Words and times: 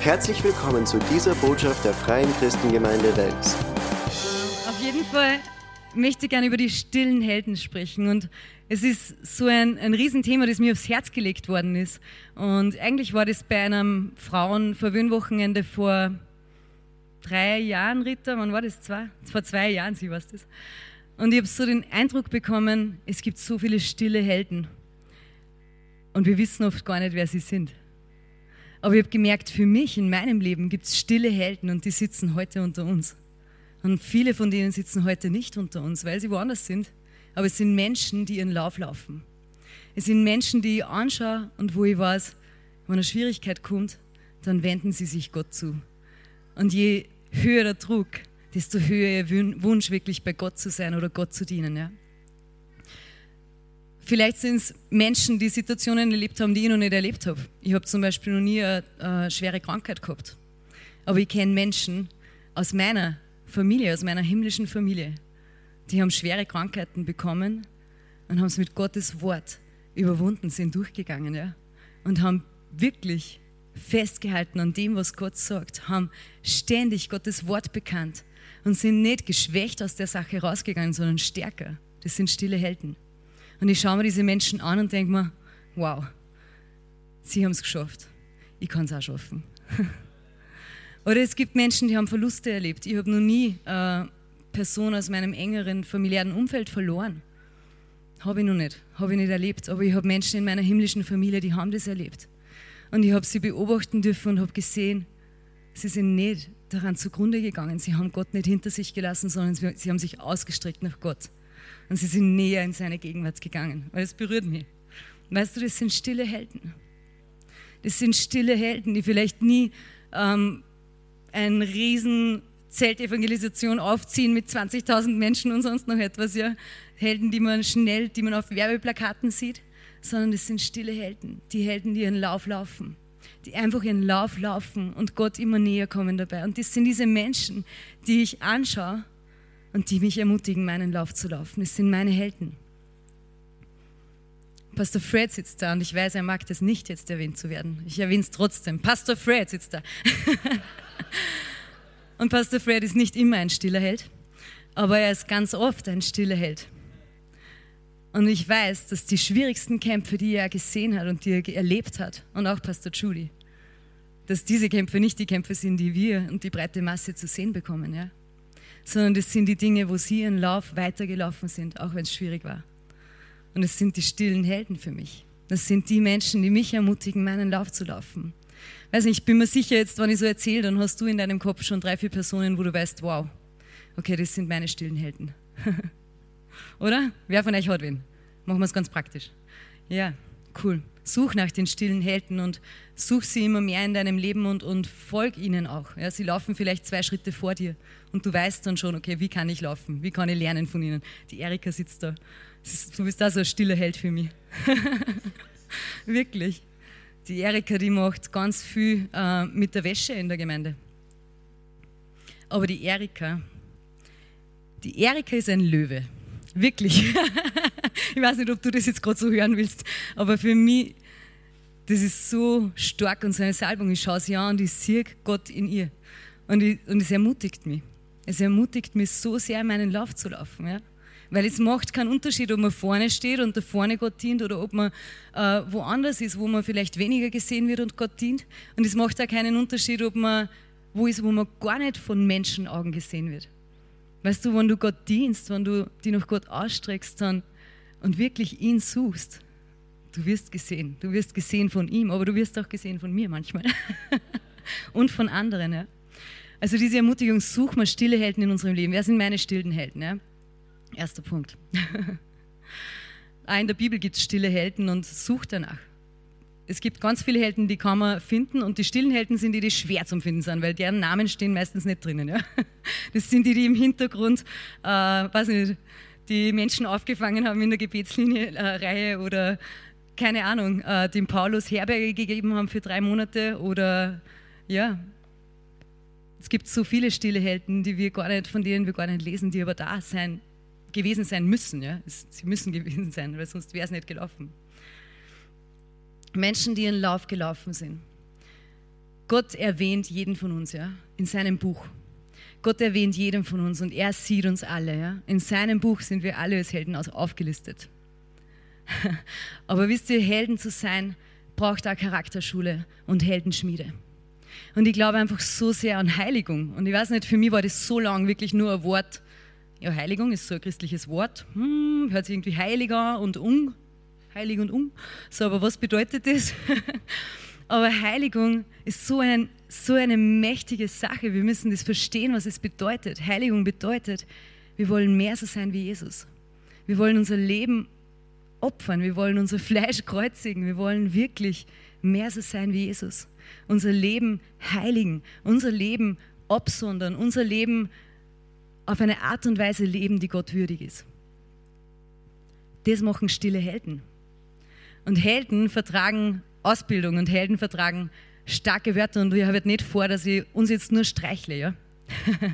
Herzlich 0.00 0.44
willkommen 0.44 0.86
zu 0.86 1.00
dieser 1.12 1.34
Botschaft 1.34 1.84
der 1.84 1.92
Freien 1.92 2.32
Christengemeinde 2.38 3.14
Wels. 3.16 3.56
Auf 4.68 4.80
jeden 4.80 5.04
Fall 5.04 5.40
möchte 5.92 6.26
ich 6.26 6.30
gerne 6.30 6.46
über 6.46 6.56
die 6.56 6.70
stillen 6.70 7.20
Helden 7.20 7.56
sprechen. 7.56 8.06
Und 8.06 8.30
es 8.68 8.84
ist 8.84 9.16
so 9.26 9.46
ein, 9.46 9.76
ein 9.76 9.94
Riesenthema, 9.94 10.46
das 10.46 10.60
mir 10.60 10.70
aufs 10.70 10.88
Herz 10.88 11.10
gelegt 11.10 11.48
worden 11.48 11.74
ist. 11.74 12.00
Und 12.36 12.78
eigentlich 12.78 13.12
war 13.12 13.26
das 13.26 13.42
bei 13.42 13.60
einem 13.60 14.12
Frauenverwöhnwochenende 14.14 15.64
vor 15.64 16.14
drei 17.20 17.58
Jahren, 17.58 18.02
Ritter, 18.02 18.38
wann 18.38 18.52
war 18.52 18.62
das? 18.62 18.80
Zwei? 18.80 19.10
Vor 19.24 19.42
zwei 19.42 19.68
Jahren, 19.68 19.96
sie 19.96 20.08
weiß 20.08 20.28
das. 20.28 20.46
Und 21.16 21.32
ich 21.32 21.38
habe 21.38 21.48
so 21.48 21.66
den 21.66 21.84
Eindruck 21.90 22.30
bekommen, 22.30 23.00
es 23.04 23.20
gibt 23.20 23.36
so 23.38 23.58
viele 23.58 23.80
stille 23.80 24.20
Helden. 24.20 24.68
Und 26.12 26.26
wir 26.26 26.38
wissen 26.38 26.64
oft 26.64 26.84
gar 26.84 27.00
nicht, 27.00 27.14
wer 27.14 27.26
sie 27.26 27.40
sind. 27.40 27.72
Aber 28.80 28.94
ich 28.94 29.02
habe 29.02 29.10
gemerkt, 29.10 29.50
für 29.50 29.66
mich 29.66 29.98
in 29.98 30.08
meinem 30.08 30.40
Leben 30.40 30.68
gibt 30.68 30.84
es 30.84 30.98
stille 30.98 31.30
Helden 31.30 31.70
und 31.70 31.84
die 31.84 31.90
sitzen 31.90 32.34
heute 32.34 32.62
unter 32.62 32.84
uns. 32.84 33.16
Und 33.82 34.02
viele 34.02 34.34
von 34.34 34.50
denen 34.50 34.72
sitzen 34.72 35.04
heute 35.04 35.30
nicht 35.30 35.56
unter 35.56 35.82
uns, 35.82 36.04
weil 36.04 36.20
sie 36.20 36.30
woanders 36.30 36.66
sind. 36.66 36.90
Aber 37.34 37.46
es 37.46 37.56
sind 37.56 37.74
Menschen, 37.74 38.26
die 38.26 38.38
ihren 38.38 38.50
Lauf 38.50 38.78
laufen. 38.78 39.22
Es 39.94 40.04
sind 40.06 40.24
Menschen, 40.24 40.62
die 40.62 40.78
ich 40.78 40.84
anschaue 40.84 41.50
und 41.56 41.74
wo 41.74 41.84
ich 41.84 41.98
weiß, 41.98 42.36
wenn 42.86 42.94
eine 42.94 43.04
Schwierigkeit 43.04 43.62
kommt, 43.62 43.98
dann 44.42 44.62
wenden 44.62 44.92
sie 44.92 45.06
sich 45.06 45.32
Gott 45.32 45.52
zu. 45.52 45.80
Und 46.54 46.72
je 46.72 47.06
höher 47.30 47.64
der 47.64 47.74
Druck, 47.74 48.08
desto 48.54 48.78
höher 48.78 49.28
ihr 49.28 49.62
Wunsch, 49.62 49.90
wirklich 49.90 50.22
bei 50.22 50.32
Gott 50.32 50.58
zu 50.58 50.70
sein 50.70 50.94
oder 50.94 51.08
Gott 51.08 51.34
zu 51.34 51.44
dienen. 51.44 51.76
Ja? 51.76 51.90
Vielleicht 54.08 54.38
sind 54.38 54.56
es 54.56 54.74
Menschen, 54.88 55.38
die 55.38 55.50
Situationen 55.50 56.10
erlebt 56.10 56.40
haben, 56.40 56.54
die 56.54 56.62
ich 56.62 56.70
noch 56.70 56.78
nicht 56.78 56.94
erlebt 56.94 57.26
habe. 57.26 57.38
Ich 57.60 57.74
habe 57.74 57.84
zum 57.84 58.00
Beispiel 58.00 58.32
noch 58.32 58.40
nie 58.40 58.64
eine, 58.64 58.82
eine 58.98 59.30
schwere 59.30 59.60
Krankheit 59.60 60.00
gehabt. 60.00 60.38
Aber 61.04 61.18
ich 61.18 61.28
kenne 61.28 61.52
Menschen 61.52 62.08
aus 62.54 62.72
meiner 62.72 63.18
Familie, 63.44 63.92
aus 63.92 64.02
meiner 64.02 64.22
himmlischen 64.22 64.66
Familie, 64.66 65.14
die 65.90 66.00
haben 66.00 66.10
schwere 66.10 66.46
Krankheiten 66.46 67.04
bekommen 67.04 67.66
und 68.28 68.38
haben 68.38 68.46
es 68.46 68.56
mit 68.56 68.74
Gottes 68.74 69.20
Wort 69.20 69.58
überwunden, 69.94 70.48
sind 70.48 70.74
durchgegangen 70.74 71.34
ja? 71.34 71.54
und 72.04 72.22
haben 72.22 72.44
wirklich 72.72 73.40
festgehalten 73.74 74.58
an 74.58 74.72
dem, 74.72 74.96
was 74.96 75.12
Gott 75.12 75.36
sagt, 75.36 75.86
haben 75.86 76.10
ständig 76.42 77.10
Gottes 77.10 77.46
Wort 77.46 77.74
bekannt 77.74 78.24
und 78.64 78.72
sind 78.72 79.02
nicht 79.02 79.26
geschwächt 79.26 79.82
aus 79.82 79.96
der 79.96 80.06
Sache 80.06 80.40
rausgegangen, 80.40 80.94
sondern 80.94 81.18
stärker. 81.18 81.76
Das 82.00 82.16
sind 82.16 82.30
stille 82.30 82.56
Helden. 82.56 82.96
Und 83.60 83.68
ich 83.68 83.80
schaue 83.80 83.96
mir 83.96 84.04
diese 84.04 84.22
Menschen 84.22 84.60
an 84.60 84.78
und 84.78 84.92
denke 84.92 85.10
mir, 85.10 85.32
wow, 85.74 86.04
sie 87.22 87.44
haben 87.44 87.52
es 87.52 87.62
geschafft. 87.62 88.06
Ich 88.60 88.68
kann 88.68 88.84
es 88.84 88.92
auch 88.92 89.02
schaffen. 89.02 89.42
Oder 91.04 91.22
es 91.22 91.36
gibt 91.36 91.54
Menschen, 91.54 91.88
die 91.88 91.96
haben 91.96 92.06
Verluste 92.06 92.50
erlebt. 92.50 92.86
Ich 92.86 92.96
habe 92.96 93.10
noch 93.10 93.20
nie 93.20 93.58
eine 93.64 94.10
Person 94.52 94.94
aus 94.94 95.08
meinem 95.08 95.32
engeren 95.32 95.84
familiären 95.84 96.32
Umfeld 96.32 96.68
verloren. 96.68 97.22
Habe 98.20 98.40
ich 98.40 98.46
noch 98.46 98.54
nicht, 98.54 98.82
habe 98.94 99.12
ich 99.12 99.18
nicht 99.18 99.30
erlebt. 99.30 99.68
Aber 99.68 99.82
ich 99.82 99.94
habe 99.94 100.06
Menschen 100.06 100.38
in 100.38 100.44
meiner 100.44 100.62
himmlischen 100.62 101.04
Familie, 101.04 101.40
die 101.40 101.54
haben 101.54 101.70
das 101.70 101.86
erlebt. 101.86 102.28
Und 102.90 103.04
ich 103.04 103.12
habe 103.12 103.24
sie 103.24 103.38
beobachten 103.38 104.02
dürfen 104.02 104.32
und 104.32 104.40
habe 104.40 104.52
gesehen, 104.52 105.06
sie 105.74 105.88
sind 105.88 106.14
nicht 106.14 106.50
daran 106.70 106.96
zugrunde 106.96 107.40
gegangen. 107.42 107.78
Sie 107.78 107.94
haben 107.94 108.12
Gott 108.12 108.34
nicht 108.34 108.46
hinter 108.46 108.70
sich 108.70 108.94
gelassen, 108.94 109.30
sondern 109.30 109.54
sie 109.54 109.90
haben 109.90 109.98
sich 109.98 110.20
ausgestreckt 110.20 110.82
nach 110.82 111.00
Gott. 111.00 111.30
Und 111.88 111.96
sie 111.96 112.06
sind 112.06 112.36
näher 112.36 112.64
in 112.64 112.72
seine 112.72 112.98
Gegenwart 112.98 113.40
gegangen, 113.40 113.88
weil 113.92 114.04
es 114.04 114.14
berührt 114.14 114.44
mich. 114.44 114.66
Weißt 115.30 115.56
du, 115.56 115.60
das 115.60 115.76
sind 115.76 115.92
stille 115.92 116.24
Helden. 116.24 116.74
Das 117.82 117.98
sind 117.98 118.16
stille 118.16 118.56
Helden, 118.56 118.94
die 118.94 119.02
vielleicht 119.02 119.42
nie 119.42 119.70
ähm, 120.12 120.64
ein 121.32 121.62
riesen 121.62 122.42
Zeltevangelisation 122.68 123.78
aufziehen 123.78 124.34
mit 124.34 124.48
20.000 124.48 125.08
Menschen 125.14 125.52
und 125.52 125.62
sonst 125.62 125.88
noch 125.88 125.98
etwas, 125.98 126.34
ja. 126.34 126.54
Helden, 126.96 127.30
die 127.30 127.40
man 127.40 127.62
schnell, 127.62 128.08
die 128.08 128.22
man 128.22 128.34
auf 128.34 128.50
Werbeplakaten 128.50 129.30
sieht, 129.30 129.62
sondern 130.00 130.32
das 130.32 130.46
sind 130.46 130.60
stille 130.60 130.92
Helden, 130.92 131.40
die 131.52 131.62
Helden, 131.62 131.94
die 131.94 132.02
ihren 132.02 132.16
Lauf 132.16 132.46
laufen, 132.46 132.96
die 133.46 133.54
einfach 133.54 133.82
ihren 133.82 134.02
Lauf 134.02 134.38
laufen 134.38 134.92
und 134.94 135.14
Gott 135.14 135.38
immer 135.38 135.58
näher 135.58 135.86
kommen 135.86 136.18
dabei. 136.18 136.44
Und 136.44 136.58
das 136.58 136.74
sind 136.74 136.84
diese 136.84 137.06
Menschen, 137.06 137.64
die 138.06 138.22
ich 138.22 138.42
anschaue 138.42 139.04
und 139.72 139.90
die 139.90 140.00
mich 140.00 140.18
ermutigen, 140.18 140.64
meinen 140.64 140.92
Lauf 140.92 141.14
zu 141.14 141.28
laufen. 141.28 141.60
Das 141.60 141.76
sind 141.76 141.90
meine 141.90 142.10
Helden. 142.10 142.56
Pastor 144.74 145.00
Fred 145.00 145.32
sitzt 145.32 145.60
da 145.60 145.72
und 145.72 145.80
ich 145.80 145.92
weiß, 145.92 146.14
er 146.14 146.22
mag 146.22 146.46
das 146.46 146.60
nicht, 146.60 146.88
jetzt 146.88 147.10
erwähnt 147.10 147.36
zu 147.36 147.50
werden. 147.50 147.82
Ich 147.86 147.98
erwähne 147.98 148.20
es 148.20 148.30
trotzdem. 148.30 148.78
Pastor 148.78 149.16
Fred 149.16 149.50
sitzt 149.50 149.74
da. 149.74 149.82
und 152.18 152.28
Pastor 152.28 152.60
Fred 152.60 152.84
ist 152.84 152.94
nicht 152.94 153.16
immer 153.16 153.38
ein 153.38 153.50
stiller 153.50 153.80
Held, 153.80 154.08
aber 154.74 154.98
er 155.00 155.10
ist 155.10 155.26
ganz 155.26 155.52
oft 155.52 155.88
ein 155.88 156.00
stiller 156.00 156.36
Held. 156.36 156.68
Und 158.12 158.28
ich 158.28 158.48
weiß, 158.48 158.86
dass 158.86 159.04
die 159.04 159.18
schwierigsten 159.18 159.80
Kämpfe, 159.80 160.16
die 160.16 160.34
er 160.34 160.48
gesehen 160.48 160.98
hat 160.98 161.08
und 161.08 161.24
die 161.24 161.32
er 161.32 161.56
erlebt 161.56 161.98
hat, 161.98 162.24
und 162.34 162.46
auch 162.46 162.62
Pastor 162.62 162.92
Judy, 162.92 163.30
dass 164.26 164.44
diese 164.44 164.68
Kämpfe 164.68 165.00
nicht 165.00 165.18
die 165.18 165.26
Kämpfe 165.26 165.54
sind, 165.54 165.78
die 165.78 165.94
wir 165.94 166.26
und 166.30 166.44
die 166.44 166.50
breite 166.50 166.82
Masse 166.82 167.14
zu 167.14 167.26
sehen 167.26 167.52
bekommen. 167.52 167.94
Ja? 167.94 168.10
Sondern 168.88 169.14
das 169.14 169.32
sind 169.32 169.46
die 169.46 169.56
Dinge, 169.56 169.88
wo 169.88 169.96
sie 169.96 170.22
ihren 170.22 170.38
Lauf 170.38 170.74
weitergelaufen 170.74 171.48
sind, 171.48 171.80
auch 171.80 171.94
wenn 171.94 172.02
es 172.02 172.14
schwierig 172.14 172.44
war. 172.44 172.64
Und 173.54 173.62
es 173.62 173.76
sind 173.76 173.96
die 173.96 174.02
stillen 174.02 174.44
Helden 174.44 174.76
für 174.76 174.90
mich. 174.90 175.26
Das 175.48 175.66
sind 175.66 175.88
die 175.90 176.00
Menschen, 176.00 176.42
die 176.42 176.50
mich 176.50 176.74
ermutigen, 176.74 177.24
meinen 177.24 177.50
Lauf 177.50 177.70
zu 177.72 177.84
laufen. 177.84 178.32
Weiß 178.90 179.04
nicht, 179.04 179.18
ich 179.18 179.24
bin 179.24 179.38
mir 179.38 179.46
sicher, 179.46 179.76
jetzt, 179.76 179.98
wenn 179.98 180.10
ich 180.10 180.18
so 180.18 180.24
erzähle, 180.24 180.62
dann 180.62 180.78
hast 180.78 181.00
du 181.00 181.06
in 181.06 181.18
deinem 181.18 181.38
Kopf 181.38 181.62
schon 181.62 181.80
drei, 181.80 181.96
vier 181.96 182.08
Personen, 182.08 182.56
wo 182.56 182.62
du 182.62 182.72
weißt, 182.72 183.02
wow, 183.02 183.26
okay, 183.96 184.16
das 184.16 184.34
sind 184.34 184.48
meine 184.48 184.68
stillen 184.68 184.96
Helden. 184.96 185.34
Oder? 186.80 187.12
Wer 187.26 187.44
von 187.44 187.54
euch 187.54 187.68
hat 187.68 187.82
wen? 187.82 188.02
Machen 188.46 188.60
wir 188.60 188.64
es 188.64 188.72
ganz 188.72 188.88
praktisch. 188.88 189.30
Ja, 189.88 190.14
cool. 190.62 190.82
Such 191.04 191.34
nach 191.34 191.50
den 191.50 191.66
stillen 191.66 192.02
Helden 192.02 192.38
und 192.38 192.60
such 192.94 193.22
sie 193.22 193.46
immer 193.46 193.62
mehr 193.62 193.84
in 193.84 193.94
deinem 193.94 194.18
Leben 194.18 194.44
und, 194.44 194.62
und 194.62 194.86
folg 194.86 195.38
ihnen 195.38 195.66
auch. 195.66 195.96
Ja, 195.96 196.10
sie 196.10 196.24
laufen 196.24 196.54
vielleicht 196.54 196.86
zwei 196.86 197.02
Schritte 197.02 197.32
vor 197.32 197.54
dir 197.54 197.76
und 198.12 198.26
du 198.26 198.32
weißt 198.32 198.66
dann 198.66 198.76
schon, 198.76 198.94
okay, 198.94 199.18
wie 199.18 199.28
kann 199.28 199.48
ich 199.48 199.60
laufen? 199.60 200.02
Wie 200.02 200.10
kann 200.10 200.28
ich 200.28 200.38
lernen 200.38 200.66
von 200.66 200.82
ihnen? 200.82 201.02
Die 201.30 201.40
Erika 201.40 201.72
sitzt 201.72 202.02
da. 202.02 202.14
Du 202.96 203.04
bist 203.04 203.20
da 203.20 203.30
so 203.30 203.38
ein 203.38 203.44
stiller 203.46 203.76
Held 203.76 203.96
für 203.96 204.10
mich. 204.10 204.28
Wirklich. 206.06 206.62
Die 207.26 207.40
Erika, 207.40 207.78
die 207.78 207.90
macht 207.90 208.32
ganz 208.32 208.62
viel 208.62 209.08
äh, 209.12 209.44
mit 209.46 209.74
der 209.74 209.84
Wäsche 209.84 210.14
in 210.14 210.28
der 210.28 210.38
Gemeinde. 210.38 210.74
Aber 212.48 212.66
die 212.66 212.82
Erika, 212.84 213.40
die 214.82 215.02
Erika 215.02 215.36
ist 215.36 215.48
ein 215.48 215.60
Löwe. 215.60 216.04
Wirklich. 216.60 217.14
ich 218.14 218.22
weiß 218.22 218.38
nicht, 218.38 218.50
ob 218.50 218.60
du 218.60 218.70
das 218.70 218.86
jetzt 218.86 219.02
gerade 219.02 219.18
so 219.18 219.30
hören 219.30 219.56
willst, 219.56 219.84
aber 220.16 220.38
für 220.38 220.54
mich, 220.54 220.94
das 221.86 222.00
ist 222.00 222.30
so 222.30 222.70
stark 222.74 223.24
und 223.24 223.32
so 223.32 223.42
eine 223.42 223.52
Salbung. 223.52 223.90
Ich 223.90 224.02
schaue 224.02 224.20
sie 224.20 224.36
an 224.36 224.50
und 224.50 224.60
ich 224.60 224.72
sehe 224.72 225.04
Gott 225.24 225.50
in 225.50 225.68
ihr. 225.68 225.90
Und, 226.46 226.62
ich, 226.62 226.78
und 226.86 227.00
es 227.00 227.10
ermutigt 227.10 227.66
mich. 227.66 227.82
Es 228.26 228.40
ermutigt 228.40 228.94
mich 228.94 229.10
so 229.10 229.38
sehr, 229.38 229.62
meinen 229.64 229.90
Lauf 229.90 230.14
zu 230.14 230.28
laufen. 230.28 230.66
Ja? 230.66 230.80
Weil 231.30 231.46
es 231.46 231.58
macht 231.58 231.92
keinen 231.92 232.08
Unterschied, 232.08 232.50
ob 232.52 232.58
man 232.58 232.70
vorne 232.70 233.08
steht 233.08 233.40
und 233.40 233.56
da 233.56 233.60
vorne 233.60 233.96
Gott 233.96 234.22
dient 234.22 234.42
oder 234.42 234.60
ob 234.60 234.72
man 234.72 234.90
äh, 235.34 235.62
woanders 235.70 236.20
ist, 236.20 236.38
wo 236.38 236.48
man 236.48 236.62
vielleicht 236.62 236.98
weniger 236.98 237.30
gesehen 237.30 237.68
wird 237.68 237.80
und 237.80 237.96
Gott 237.96 238.20
dient. 238.20 238.46
Und 238.76 238.84
es 238.84 238.94
macht 238.94 239.20
auch 239.20 239.28
keinen 239.28 239.56
Unterschied, 239.56 240.02
ob 240.02 240.14
man 240.14 240.48
wo 240.94 241.06
ist, 241.06 241.22
wo 241.22 241.30
man 241.30 241.46
gar 241.60 241.78
nicht 241.78 241.96
von 241.96 242.26
Menschenaugen 242.26 242.92
gesehen 242.92 243.30
wird. 243.30 243.48
Weißt 244.22 244.44
du, 244.44 244.54
wenn 244.54 244.68
du 244.68 244.76
Gott 244.76 245.08
dienst, 245.08 245.50
wenn 245.50 245.64
du 245.64 245.90
dich 246.04 246.12
nach 246.12 246.26
Gott 246.26 246.48
ausstreckst 246.48 247.20
dann, 247.20 247.42
und 248.00 248.18
wirklich 248.18 248.60
ihn 248.60 248.78
suchst, 248.80 249.40
du 250.12 250.24
wirst 250.24 250.52
gesehen. 250.52 250.96
Du 251.00 251.12
wirst 251.12 251.34
gesehen 251.34 251.68
von 251.70 251.88
ihm, 251.88 252.10
aber 252.10 252.24
du 252.24 252.34
wirst 252.34 252.58
auch 252.58 252.68
gesehen 252.68 253.00
von 253.00 253.12
mir 253.12 253.28
manchmal. 253.28 253.64
und 254.92 255.10
von 255.10 255.28
anderen. 255.28 255.72
Ja. 255.72 255.86
Also 256.60 256.76
diese 256.76 256.98
Ermutigung, 256.98 257.40
such 257.40 257.76
mal 257.76 257.86
stille 257.86 258.16
Helden 258.18 258.42
in 258.42 258.50
unserem 258.50 258.74
Leben. 258.74 258.92
Wer 258.92 259.02
sind 259.02 259.16
meine 259.16 259.38
stillen 259.38 259.72
Helden? 259.72 260.02
Ja? 260.02 260.18
Erster 260.94 261.22
Punkt. 261.22 261.56
in 263.48 263.66
der 263.66 263.74
Bibel 263.74 263.98
gibt 263.98 264.16
es 264.16 264.22
stille 264.22 264.48
Helden 264.48 264.88
und 264.88 265.04
such 265.06 265.46
danach 265.46 265.78
es 266.68 266.80
gibt 266.80 267.00
ganz 267.00 267.22
viele 267.22 267.40
Helden, 267.40 267.66
die 267.66 267.78
kann 267.78 267.98
man 267.98 268.20
finden 268.20 268.62
und 268.62 268.76
die 268.76 268.84
stillen 268.84 269.10
Helden 269.10 269.38
sind 269.38 269.52
die, 269.52 269.60
die 269.60 269.70
schwer 269.70 270.04
zum 270.04 270.20
Finden 270.20 270.42
sind, 270.42 270.60
weil 270.60 270.74
deren 270.74 271.00
Namen 271.00 271.26
stehen 271.26 271.54
meistens 271.54 271.86
nicht 271.86 272.04
drinnen. 272.04 272.28
Ja? 272.28 272.38
Das 273.12 273.28
sind 273.30 273.46
die, 273.46 273.54
die 273.54 273.66
im 273.66 273.74
Hintergrund, 273.74 274.44
äh, 274.82 274.88
weiß 274.88 275.48
nicht, 275.48 275.76
die 276.28 276.52
Menschen 276.52 276.84
aufgefangen 276.84 277.48
haben 277.48 277.60
in 277.62 277.70
der 277.70 277.78
Gebetslinie-Reihe 277.78 279.12
äh, 279.12 279.16
oder 279.16 279.58
keine 280.16 280.44
Ahnung, 280.44 280.80
äh, 280.82 281.08
dem 281.08 281.26
Paulus 281.26 281.70
Herberge 281.70 282.12
gegeben 282.12 282.54
haben 282.54 282.68
für 282.68 282.80
drei 282.80 283.00
Monate 283.00 283.58
oder 283.60 284.20
ja. 284.66 284.98
Es 286.40 286.48
gibt 286.50 286.68
so 286.68 286.84
viele 286.84 287.10
stille 287.10 287.40
Helden, 287.40 287.82
die 287.82 287.96
wir 287.96 288.10
gar 288.10 288.28
nicht, 288.28 288.46
von 288.46 288.62
denen 288.62 288.84
wir 288.84 288.92
gar 288.92 289.06
nicht 289.06 289.22
lesen, 289.22 289.50
die 289.50 289.62
aber 289.62 289.74
da 289.74 290.00
sein, 290.00 290.40
gewesen 290.92 291.24
sein 291.24 291.46
müssen. 291.46 291.82
Ja? 291.82 292.00
Sie 292.06 292.46
müssen 292.46 292.72
gewesen 292.72 293.10
sein, 293.10 293.38
weil 293.38 293.46
sonst 293.46 293.72
wäre 293.72 293.84
es 293.84 293.90
nicht 293.90 294.06
gelaufen. 294.06 294.52
Menschen, 296.36 296.74
die 296.74 296.84
ihren 296.84 297.00
Lauf 297.00 297.26
gelaufen 297.26 297.72
sind. 297.72 298.00
Gott 299.28 299.54
erwähnt 299.54 300.08
jeden 300.08 300.36
von 300.36 300.52
uns, 300.52 300.72
ja, 300.72 300.90
in 301.16 301.26
seinem 301.26 301.58
Buch. 301.58 301.84
Gott 302.62 302.80
erwähnt 302.80 303.16
jeden 303.16 303.44
von 303.44 303.60
uns 303.60 303.80
und 303.80 303.92
er 303.92 304.12
sieht 304.12 304.46
uns 304.46 304.64
alle. 304.64 304.98
Ja? 304.98 305.22
In 305.26 305.38
seinem 305.38 305.80
Buch 305.80 306.00
sind 306.00 306.22
wir 306.22 306.38
alle 306.38 306.56
als 306.56 306.72
Helden 306.72 306.96
aufgelistet. 306.96 307.88
Aber 309.66 309.88
wisst 309.88 310.10
ihr, 310.10 310.20
Helden 310.20 310.58
zu 310.58 310.70
sein, 310.70 311.14
braucht 311.56 311.86
auch 311.86 311.96
Charakterschule 311.96 312.86
und 313.06 313.24
Heldenschmiede. 313.24 313.92
Und 314.74 314.86
ich 314.88 314.92
glaube 314.92 315.18
einfach 315.18 315.40
so 315.40 315.72
sehr 315.72 315.98
an 315.98 316.16
Heiligung. 316.16 316.74
Und 316.74 316.86
ich 316.86 316.94
weiß 316.94 317.10
nicht, 317.10 317.26
für 317.26 317.36
mich 317.36 317.52
war 317.52 317.62
das 317.62 317.86
so 317.86 318.00
lang 318.00 318.26
wirklich 318.26 318.54
nur 318.54 318.72
ein 318.72 318.82
Wort. 318.82 319.22
Ja, 319.80 319.94
Heiligung 319.94 320.32
ist 320.32 320.48
so 320.48 320.54
ein 320.54 320.60
christliches 320.60 321.06
Wort. 321.08 321.46
Hm, 321.52 322.08
hört 322.10 322.26
sich 322.26 322.34
irgendwie 322.34 322.56
heiliger 322.56 323.20
und 323.20 323.36
ung. 323.36 323.74
Heilig 324.38 324.60
und 324.60 324.70
ung. 324.70 324.92
So, 325.30 325.46
aber 325.46 325.60
was 325.60 325.76
bedeutet 325.76 326.24
das? 326.24 326.54
aber 327.68 327.88
Heiligung 327.88 328.64
ist 328.84 329.04
so, 329.04 329.18
ein, 329.18 329.48
so 329.66 329.94
eine 329.94 330.16
mächtige 330.16 330.86
Sache. 330.86 331.34
Wir 331.34 331.42
müssen 331.42 331.72
das 331.72 331.82
verstehen, 331.82 332.34
was 332.34 332.46
es 332.46 332.60
bedeutet. 332.60 333.26
Heiligung 333.26 333.64
bedeutet, 333.64 334.26
wir 334.76 334.88
wollen 334.88 335.16
mehr 335.16 335.36
so 335.36 335.44
sein 335.44 335.72
wie 335.72 335.86
Jesus. 335.86 336.28
Wir 336.86 336.98
wollen 336.98 337.16
unser 337.16 337.36
Leben 337.36 337.88
opfern. 338.60 339.02
Wir 339.02 339.16
wollen 339.16 339.38
unser 339.38 339.58
Fleisch 339.58 340.04
kreuzigen. 340.04 340.66
Wir 340.66 340.76
wollen 340.76 341.14
wirklich 341.14 341.66
mehr 342.00 342.30
so 342.30 342.40
sein 342.40 342.72
wie 342.72 342.84
Jesus. 342.84 343.26
Unser 343.66 343.90
Leben 343.90 344.38
heiligen, 344.72 345.22
unser 345.42 345.72
Leben 345.72 346.16
absondern, 346.46 347.16
unser 347.16 347.42
Leben 347.42 347.88
auf 348.86 349.00
eine 349.00 349.20
Art 349.20 349.46
und 349.46 349.58
Weise 349.58 349.84
leben, 349.84 350.20
die 350.20 350.28
Gott 350.28 350.54
würdig 350.54 350.80
ist. 350.80 351.04
Das 352.84 353.02
machen 353.02 353.28
stille 353.28 353.58
Helden. 353.58 354.00
Und 355.08 355.16
Helden 355.16 355.70
vertragen 355.70 356.42
Ausbildung 356.62 357.16
und 357.16 357.30
Helden 357.30 357.56
vertragen 357.56 358.10
starke 358.44 358.94
Wörter. 358.94 359.22
Und 359.22 359.32
ich 359.32 359.42
habe 359.42 359.58
nicht 359.64 359.80
vor, 359.80 360.06
dass 360.06 360.26
ich 360.26 360.44
uns 360.52 360.68
jetzt 360.68 360.92
nur 360.92 361.02
streichle, 361.02 361.58
ja? 361.58 361.74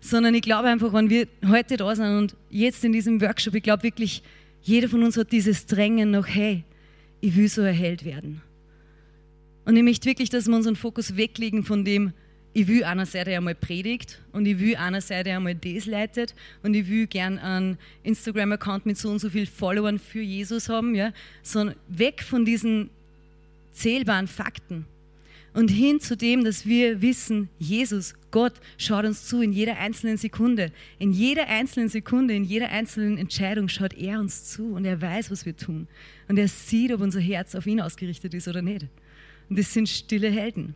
sondern 0.00 0.36
ich 0.36 0.42
glaube 0.42 0.68
einfach, 0.68 0.92
wenn 0.92 1.10
wir 1.10 1.26
heute 1.48 1.76
da 1.78 1.96
sind 1.96 2.16
und 2.16 2.36
jetzt 2.48 2.84
in 2.84 2.92
diesem 2.92 3.20
Workshop, 3.20 3.56
ich 3.56 3.62
glaube 3.64 3.82
wirklich, 3.82 4.22
jeder 4.62 4.88
von 4.88 5.02
uns 5.02 5.16
hat 5.16 5.32
dieses 5.32 5.66
Drängen 5.66 6.12
noch, 6.12 6.28
hey, 6.28 6.62
ich 7.20 7.36
will 7.36 7.48
so 7.48 7.62
erhellt 7.62 8.04
werden. 8.04 8.40
Und 9.64 9.76
ich 9.76 9.82
möchte 9.82 10.08
wirklich, 10.08 10.30
dass 10.30 10.46
wir 10.46 10.54
unseren 10.54 10.76
Fokus 10.76 11.16
weglegen 11.16 11.64
von 11.64 11.84
dem, 11.84 12.12
ich 12.54 12.68
will 12.68 12.84
einerseits 12.84 13.28
einmal 13.28 13.54
predigt 13.54 14.20
und 14.32 14.46
ich 14.46 14.58
will 14.58 14.76
einerseits 14.76 15.28
einmal 15.28 15.54
das 15.54 15.86
leitet 15.86 16.34
und 16.62 16.74
ich 16.74 16.88
will 16.88 17.06
gern 17.06 17.38
einen 17.38 17.78
Instagram-Account 18.02 18.86
mit 18.86 18.98
so 18.98 19.10
und 19.10 19.18
so 19.18 19.30
vielen 19.30 19.46
Followern 19.46 19.98
für 19.98 20.20
Jesus 20.20 20.68
haben, 20.68 20.94
ja, 20.94 21.12
sondern 21.42 21.76
weg 21.88 22.22
von 22.22 22.44
diesen 22.44 22.90
zählbaren 23.72 24.28
Fakten 24.28 24.86
und 25.54 25.70
hin 25.70 26.00
zu 26.00 26.16
dem, 26.16 26.44
dass 26.44 26.64
wir 26.64 27.02
wissen, 27.02 27.50
Jesus, 27.58 28.14
Gott 28.30 28.54
schaut 28.78 29.04
uns 29.04 29.26
zu 29.26 29.42
in 29.42 29.52
jeder 29.52 29.78
einzelnen 29.78 30.16
Sekunde. 30.16 30.72
In 30.98 31.12
jeder 31.12 31.46
einzelnen 31.48 31.90
Sekunde, 31.90 32.34
in 32.34 32.44
jeder 32.44 32.70
einzelnen 32.70 33.18
Entscheidung 33.18 33.68
schaut 33.68 33.92
er 33.92 34.18
uns 34.18 34.44
zu 34.44 34.72
und 34.72 34.86
er 34.86 35.00
weiß, 35.00 35.30
was 35.30 35.44
wir 35.44 35.54
tun. 35.54 35.88
Und 36.28 36.38
er 36.38 36.48
sieht, 36.48 36.92
ob 36.92 37.02
unser 37.02 37.20
Herz 37.20 37.54
auf 37.54 37.66
ihn 37.66 37.80
ausgerichtet 37.80 38.32
ist 38.32 38.48
oder 38.48 38.62
nicht. 38.62 38.86
Und 39.50 39.58
das 39.58 39.72
sind 39.74 39.88
stille 39.88 40.30
Helden, 40.30 40.74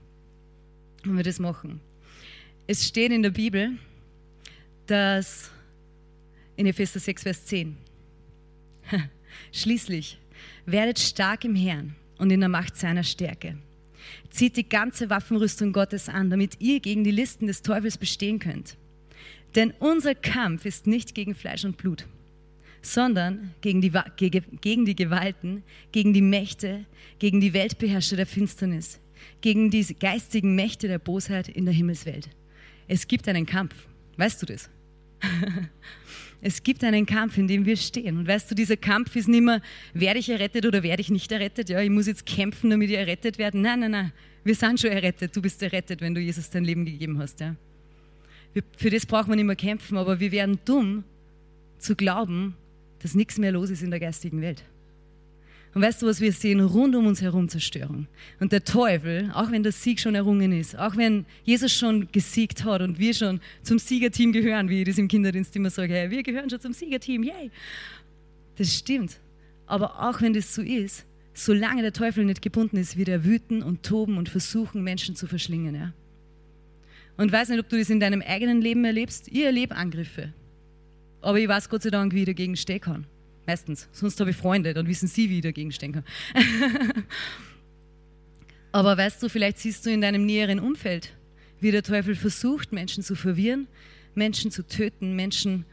wenn 1.07 1.17
wir 1.17 1.25
das 1.25 1.39
machen. 1.39 1.81
Es 2.67 2.87
steht 2.87 3.13
in 3.13 3.23
der 3.23 3.31
Bibel, 3.31 3.79
dass 4.87 5.51
in 6.57 6.67
Epheser 6.67 7.01
6, 7.01 7.23
Vers 7.23 7.47
10, 7.47 7.77
schließlich 9.53 10.19
werdet 10.65 10.99
stark 10.99 11.45
im 11.45 11.55
Herrn 11.55 11.95
und 12.19 12.31
in 12.31 12.41
der 12.41 12.49
Macht 12.49 12.77
seiner 12.77 13.05
Stärke. 13.05 13.57
Zieht 14.31 14.57
die 14.57 14.69
ganze 14.69 15.11
Waffenrüstung 15.11 15.73
Gottes 15.73 16.09
an, 16.09 16.31
damit 16.31 16.61
ihr 16.61 16.81
gegen 16.81 17.05
die 17.05 17.11
Listen 17.11 17.47
des 17.47 17.63
Teufels 17.63 17.99
bestehen 17.99 18.39
könnt. 18.39 18.77
Denn 19.55 19.73
unser 19.79 20.15
Kampf 20.15 20.65
ist 20.65 20.87
nicht 20.87 21.15
gegen 21.15 21.35
Fleisch 21.35 21.65
und 21.65 21.77
Blut, 21.77 22.07
sondern 22.83 23.55
gegen 23.61 23.81
die, 23.81 23.93
gegen 24.61 24.85
die 24.85 24.97
Gewalten, 24.97 25.63
gegen 25.93 26.13
die 26.13 26.23
Mächte, 26.23 26.85
gegen 27.19 27.41
die 27.41 27.53
Weltbeherrscher 27.53 28.17
der 28.17 28.27
Finsternis, 28.27 29.01
gegen 29.41 29.71
die 29.71 29.85
geistigen 29.99 30.55
Mächte 30.55 30.89
der 30.89 30.99
Bosheit 30.99 31.49
in 31.49 31.65
der 31.65 31.75
Himmelswelt. 31.75 32.29
Es 32.89 33.07
gibt 33.07 33.29
einen 33.29 33.47
Kampf. 33.47 33.75
Weißt 34.17 34.43
du 34.43 34.47
das? 34.47 34.71
Es 36.43 36.63
gibt 36.63 36.85
einen 36.85 37.07
Kampf, 37.07 37.39
in 37.39 37.49
dem 37.49 37.65
wir 37.65 37.77
stehen. 37.77 38.19
Und 38.19 38.29
weißt 38.29 38.51
du, 38.51 38.55
dieser 38.55 38.77
Kampf 38.77 39.17
ist 39.17 39.27
nicht 39.27 39.43
mehr, 39.43 39.61
werde 39.95 40.19
ich 40.19 40.29
errettet 40.29 40.67
oder 40.67 40.83
werde 40.83 41.01
ich 41.01 41.11
nicht 41.11 41.33
errettet? 41.33 41.71
Ja, 41.71 41.81
ich 41.81 41.91
muss 41.91 42.07
jetzt 42.07 42.27
kämpfen, 42.27 42.71
damit 42.71 42.91
ich 42.91 42.97
errettet 42.97 43.39
werde. 43.39 43.59
Nein, 43.59 43.81
nein, 43.81 43.91
nein. 43.91 44.13
Wir 44.45 44.55
sind 44.55 44.79
schon 44.79 44.91
errettet. 44.91 45.35
Du 45.35 45.43
bist 45.43 45.63
errettet, 45.63 46.01
wenn 46.01 46.15
du 46.15 46.21
Jesus 46.21 46.51
dein 46.51 46.65
Leben 46.65 46.85
gegeben 46.85 47.19
hast. 47.19 47.41
Ja. 47.41 47.57
Für 48.77 48.91
das 48.91 49.07
braucht 49.07 49.29
man 49.29 49.37
nicht 49.37 49.47
mehr 49.47 49.57
kämpfen, 49.57 49.97
aber 49.97 50.21
wir 50.21 50.31
werden 50.31 50.59
dumm 50.65 51.05
zu 51.79 51.97
glauben, 51.97 52.55
dass 53.01 53.15
nichts 53.15 53.39
mehr 53.39 53.53
los 53.53 53.71
ist 53.71 53.83
in 53.83 53.91
der 53.91 54.01
geistigen 54.01 54.41
Welt. 54.41 54.63
Und 55.77 55.83
weißt 55.83 56.01
du 56.01 56.07
was, 56.07 56.23
wir 56.23 56.33
sehen 56.33 56.61
rund 56.61 56.97
um 56.97 57.07
uns 57.07 57.21
herum 57.21 57.51
Zerstörung. 57.51 58.07
Und 58.41 58.51
der 58.51 58.65
Teufel, 58.65 59.31
auch 59.35 59.51
wenn 59.51 59.63
der 59.63 59.73
Sieg 59.73 60.01
schon 60.01 60.15
errungen 60.15 60.51
ist, 60.51 60.75
auch 60.79 60.97
wenn 60.97 61.27
Jesus 61.45 61.71
schon 61.71 62.11
gesiegt 62.13 62.65
hat 62.65 62.81
und 62.81 62.99
wir 62.99 63.13
schon 63.13 63.43
zum 63.63 63.79
Siegerteam 63.79 64.33
gehören, 64.33 64.71
wie 64.71 64.81
ich 64.81 64.89
das 64.89 64.97
im 64.97 65.07
Kinderdienst 65.07 65.55
immer 65.55 65.69
sage, 65.69 65.93
hey, 65.93 66.11
wir 66.11 66.23
gehören 66.23 66.49
schon 66.49 66.61
zum 66.61 66.73
Siegerteam, 66.73 67.25
yay. 67.25 67.51
Das 68.57 68.75
stimmt. 68.75 69.21
Aber 69.67 70.01
auch 70.09 70.23
wenn 70.23 70.33
das 70.33 70.55
so 70.55 70.63
ist, 70.63 71.05
solange 71.35 71.83
der 71.83 71.93
Teufel 71.93 72.25
nicht 72.25 72.41
gebunden 72.41 72.79
ist, 72.79 72.97
wird 72.97 73.11
er 73.11 73.27
wüten 73.27 73.63
und 73.63 73.83
toben 73.83 74.17
und 74.17 74.31
versuchen, 74.31 74.83
Menschen 74.83 75.15
zu 75.15 75.27
verschlingen. 75.27 75.75
Ja? 75.75 75.93
Und 77.19 77.33
weiß 77.33 77.51
nicht, 77.51 77.61
ob 77.61 77.69
du 77.69 77.77
das 77.77 77.91
in 77.91 78.01
deinem 78.01 78.23
eigenen 78.23 78.63
Leben 78.63 78.83
erlebst. 78.87 79.29
Ich 79.29 79.45
erlebe 79.45 79.77
Angriffe. 79.77 80.33
Aber 81.21 81.39
ich 81.39 81.47
weiß 81.47 81.69
Gott 81.69 81.83
sei 81.83 81.91
Dank, 81.91 82.15
wie 82.15 82.21
ich 82.21 82.27
dagegen 82.27 82.57
stehen 82.57 82.81
kann. 82.81 83.07
Meistens. 83.47 83.89
Sonst 83.93 84.19
habe 84.21 84.31
ich 84.31 84.37
Freunde, 84.37 84.75
dann 84.75 84.89
wissen 84.89 85.09
sie, 85.09 85.31
wie 85.31 85.37
ich 85.37 85.43
dagegen 85.43 85.73
stehen 85.73 85.93
kann. 85.93 86.05
Aber 88.73 88.99
weißt 88.99 89.23
du, 89.23 89.29
vielleicht 89.29 89.59
siehst 89.59 89.87
du 89.87 89.91
in 89.91 90.01
deinem 90.01 90.27
näheren 90.27 90.59
Umfeld, 90.61 91.15
wie 91.61 91.71
der 91.71 91.83
Teufel 91.83 92.15
versucht, 92.15 92.73
Menschen 92.73 93.03
zu 93.03 93.15
verwirren, 93.15 93.69
Menschen 94.15 94.51
zu 94.51 94.67
töten, 94.67 95.15
Menschen 95.15 95.65